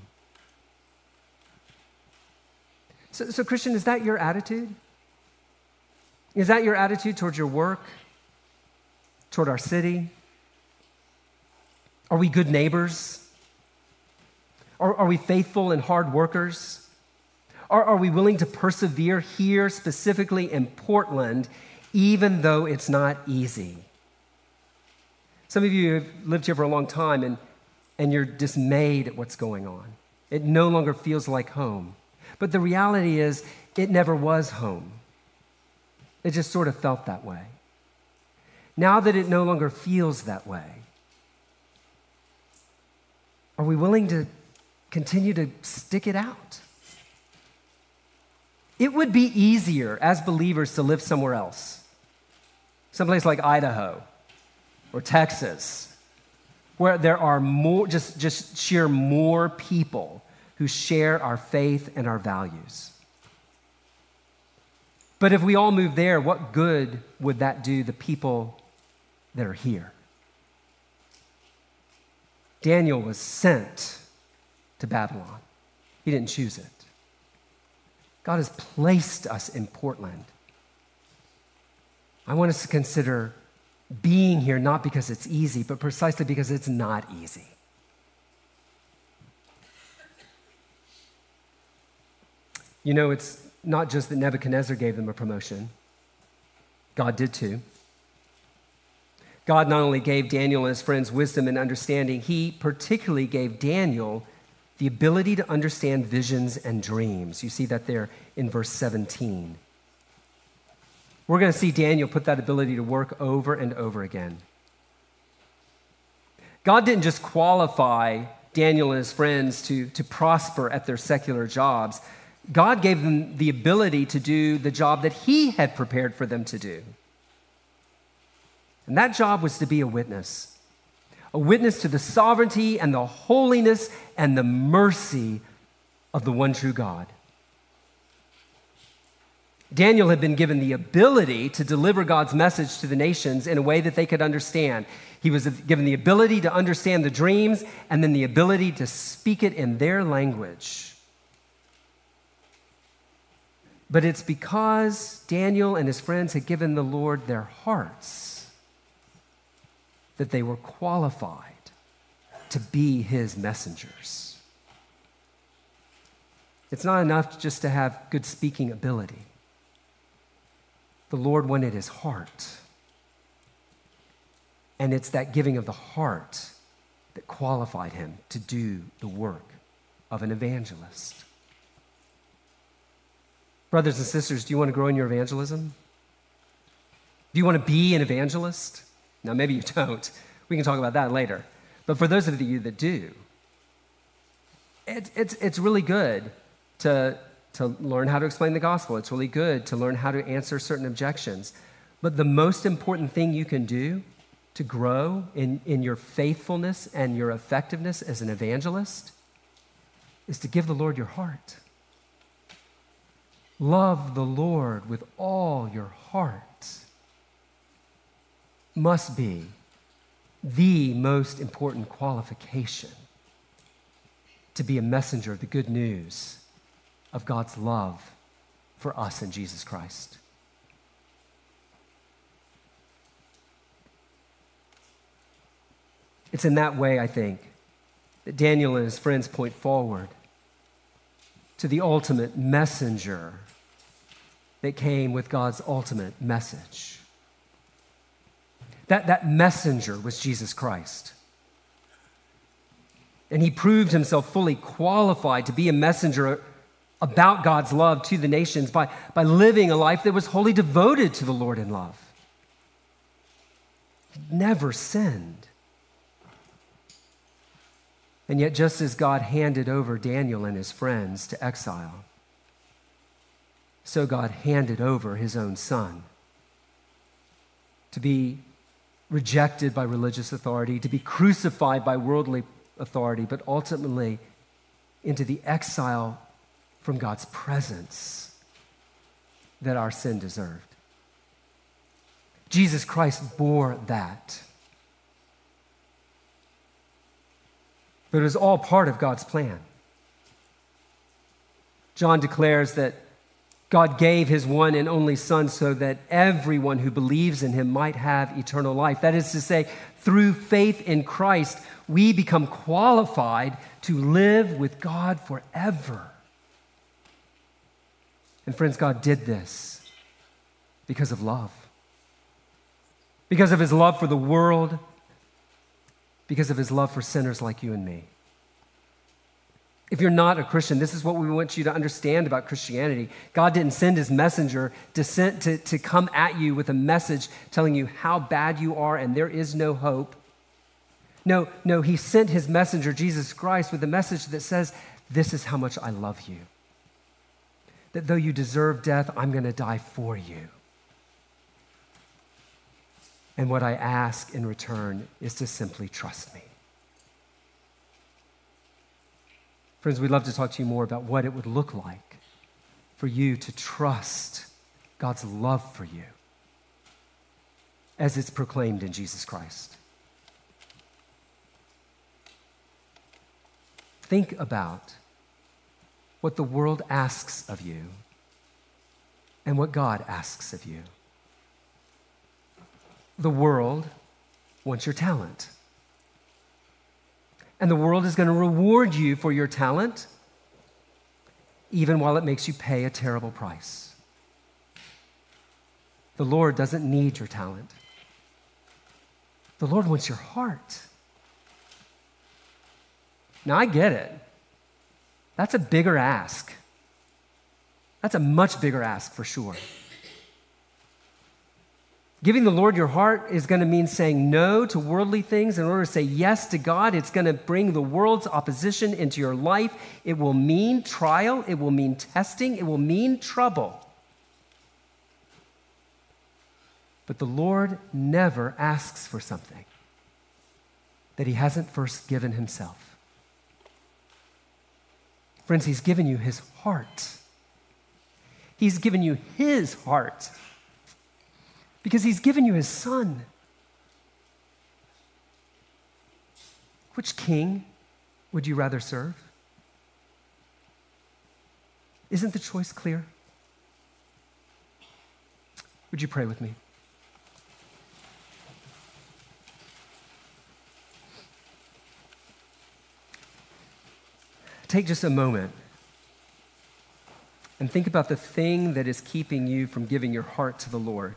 [3.10, 4.74] So, so, Christian, is that your attitude?
[6.34, 7.82] Is that your attitude towards your work,
[9.30, 10.08] toward our city?
[12.10, 13.26] Are we good neighbors?
[14.80, 16.81] Are, are we faithful and hard workers?
[17.72, 21.48] Are, are we willing to persevere here, specifically in Portland,
[21.94, 23.78] even though it's not easy?
[25.48, 27.38] Some of you have lived here for a long time and,
[27.98, 29.84] and you're dismayed at what's going on.
[30.30, 31.94] It no longer feels like home.
[32.38, 33.42] But the reality is,
[33.74, 34.92] it never was home.
[36.24, 37.46] It just sort of felt that way.
[38.76, 40.82] Now that it no longer feels that way,
[43.56, 44.26] are we willing to
[44.90, 46.61] continue to stick it out?
[48.82, 51.84] It would be easier as believers to live somewhere else,
[52.90, 54.02] someplace like Idaho
[54.92, 55.96] or Texas,
[56.78, 60.24] where there are more, just, just sheer more people
[60.56, 62.90] who share our faith and our values.
[65.20, 68.60] But if we all move there, what good would that do the people
[69.36, 69.92] that are here?
[72.62, 74.00] Daniel was sent
[74.80, 75.38] to Babylon.
[76.04, 76.81] He didn't choose it.
[78.24, 80.24] God has placed us in Portland.
[82.26, 83.34] I want us to consider
[84.00, 87.48] being here not because it's easy, but precisely because it's not easy.
[92.84, 95.70] You know, it's not just that Nebuchadnezzar gave them a promotion,
[96.94, 97.60] God did too.
[99.44, 104.24] God not only gave Daniel and his friends wisdom and understanding, he particularly gave Daniel
[104.82, 107.44] the ability to understand visions and dreams.
[107.44, 109.54] You see that there in verse 17.
[111.28, 114.38] We're going to see Daniel put that ability to work over and over again.
[116.64, 118.24] God didn't just qualify
[118.54, 122.00] Daniel and his friends to, to prosper at their secular jobs.
[122.50, 126.44] God gave them the ability to do the job that He had prepared for them
[126.46, 126.82] to do.
[128.88, 130.51] And that job was to be a witness
[131.34, 135.40] a witness to the sovereignty and the holiness and the mercy
[136.12, 137.06] of the one true God.
[139.72, 143.62] Daniel had been given the ability to deliver God's message to the nations in a
[143.62, 144.84] way that they could understand.
[145.22, 149.42] He was given the ability to understand the dreams and then the ability to speak
[149.42, 150.94] it in their language.
[153.90, 158.31] But it's because Daniel and his friends had given the Lord their hearts
[160.22, 161.72] that they were qualified
[162.48, 164.38] to be his messengers.
[166.70, 169.24] It's not enough just to have good speaking ability.
[171.10, 172.50] The Lord wanted his heart.
[174.78, 176.50] And it's that giving of the heart
[177.14, 179.48] that qualified him to do the work
[180.08, 181.16] of an evangelist.
[183.70, 185.74] Brothers and sisters, do you want to grow in your evangelism?
[187.34, 188.84] Do you want to be an evangelist?
[189.24, 190.10] Now, maybe you don't.
[190.48, 191.44] We can talk about that later.
[191.86, 193.12] But for those of you that do,
[194.86, 196.30] it, it's, it's really good
[196.80, 197.18] to,
[197.54, 198.96] to learn how to explain the gospel.
[198.96, 201.52] It's really good to learn how to answer certain objections.
[202.00, 204.02] But the most important thing you can do
[204.54, 209.12] to grow in, in your faithfulness and your effectiveness as an evangelist
[210.28, 211.56] is to give the Lord your heart.
[213.58, 216.42] Love the Lord with all your heart
[218.74, 219.46] must be
[220.42, 222.90] the most important qualification
[224.54, 226.38] to be a messenger of the good news
[227.12, 228.10] of God's love
[228.78, 230.18] for us in Jesus Christ.
[236.32, 237.40] It's in that way, I think,
[238.24, 240.08] that Daniel and his friends point forward
[241.58, 243.34] to the ultimate messenger
[244.62, 247.01] that came with God's ultimate message.
[248.92, 251.14] That, that messenger was Jesus Christ.
[253.30, 256.42] And he proved himself fully qualified to be a messenger
[257.00, 261.14] about God's love to the nations by, by living a life that was wholly devoted
[261.14, 261.98] to the Lord in love.
[264.10, 265.48] He never sinned.
[268.28, 272.04] And yet, just as God handed over Daniel and his friends to exile,
[273.84, 276.02] so God handed over his own son
[277.90, 278.40] to be
[279.12, 282.42] rejected by religious authority, to be crucified by worldly
[282.78, 284.18] authority, but ultimately
[285.04, 286.18] into the exile
[286.80, 288.34] from God's presence
[289.60, 290.66] that our sin deserved.
[292.48, 294.42] Jesus Christ bore that.
[298.10, 299.58] But it was all part of God's plan.
[301.94, 302.94] John declares that
[303.72, 307.96] God gave his one and only Son so that everyone who believes in him might
[307.96, 309.00] have eternal life.
[309.00, 309.66] That is to say,
[309.96, 311.58] through faith in Christ,
[311.88, 316.10] we become qualified to live with God forever.
[318.44, 319.80] And friends, God did this
[320.86, 321.50] because of love,
[323.30, 324.78] because of his love for the world,
[326.26, 328.04] because of his love for sinners like you and me.
[329.92, 333.10] If you're not a Christian, this is what we want you to understand about Christianity.
[333.34, 337.28] God didn't send his messenger to, send, to, to come at you with a message
[337.50, 340.16] telling you how bad you are and there is no hope.
[341.26, 344.72] No, no, he sent his messenger, Jesus Christ, with a message that says,
[345.10, 346.38] This is how much I love you.
[347.92, 350.48] That though you deserve death, I'm going to die for you.
[353.36, 356.40] And what I ask in return is to simply trust me.
[359.82, 362.18] Friends, we'd love to talk to you more about what it would look like
[362.96, 364.46] for you to trust
[365.00, 366.04] God's love for you
[367.98, 369.76] as it's proclaimed in Jesus Christ.
[374.02, 374.94] Think about
[376.20, 377.86] what the world asks of you
[379.44, 380.82] and what God asks of you.
[383.18, 383.88] The world
[384.64, 385.48] wants your talent.
[387.62, 390.08] And the world is going to reward you for your talent,
[391.70, 393.94] even while it makes you pay a terrible price.
[396.16, 397.70] The Lord doesn't need your talent,
[399.60, 400.80] the Lord wants your heart.
[403.44, 404.12] Now, I get it.
[405.36, 406.52] That's a bigger ask.
[408.00, 409.54] That's a much bigger ask for sure.
[412.24, 415.64] Giving the Lord your heart is going to mean saying no to worldly things in
[415.64, 416.94] order to say yes to God.
[416.94, 419.74] It's going to bring the world's opposition into your life.
[420.04, 423.84] It will mean trial, it will mean testing, it will mean trouble.
[427.06, 429.64] But the Lord never asks for something
[431.16, 432.96] that He hasn't first given Himself.
[435.44, 437.18] Friends, He's given you His heart.
[438.56, 440.30] He's given you His heart
[441.82, 443.22] because He's given you His Son.
[446.94, 447.64] Which king
[448.32, 449.14] would you rather serve?
[452.10, 453.04] Isn't the choice clear?
[455.90, 456.54] Would you pray with me?
[464.68, 465.52] Take just a moment
[467.60, 470.78] and think about the thing that is keeping you from giving your heart to the
[470.78, 471.16] Lord.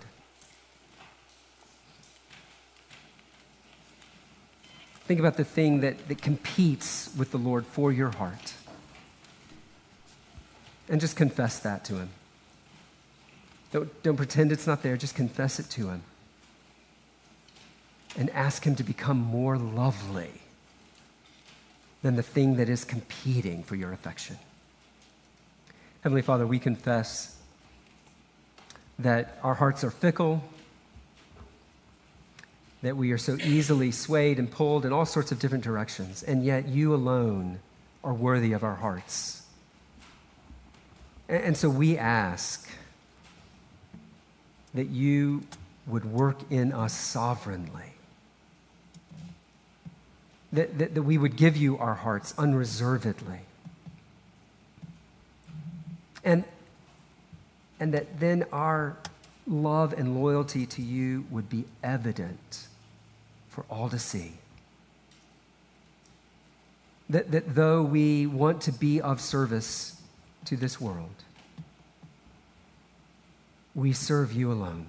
[5.06, 8.54] Think about the thing that, that competes with the Lord for your heart.
[10.90, 12.10] And just confess that to Him.
[13.72, 16.04] Don't, don't pretend it's not there, just confess it to Him.
[18.18, 20.32] And ask Him to become more lovely
[22.02, 24.38] than the thing that is competing for your affection.
[26.02, 27.36] Heavenly Father, we confess
[29.00, 30.44] that our hearts are fickle,
[32.86, 36.46] that we are so easily swayed and pulled in all sorts of different directions, and
[36.46, 37.60] yet you alone
[38.04, 39.42] are worthy of our hearts.
[41.28, 42.70] And so we ask
[44.76, 45.44] that you
[45.88, 47.94] would work in us sovereignly,
[50.54, 53.40] that, that, that we would give you our hearts unreservedly
[56.24, 56.44] and,
[57.80, 58.98] and that then our
[59.48, 62.68] love and loyalty to you would be evident
[63.56, 64.34] for all to see.
[67.10, 70.02] That, that though we want to be of service
[70.44, 71.24] to this world,
[73.74, 74.88] we serve you alone,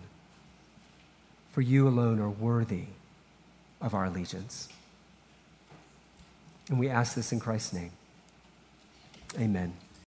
[1.52, 2.86] for you alone are worthy
[3.80, 4.68] of our allegiance.
[6.68, 7.92] And we ask this in Christ's name.
[9.38, 9.74] Amen.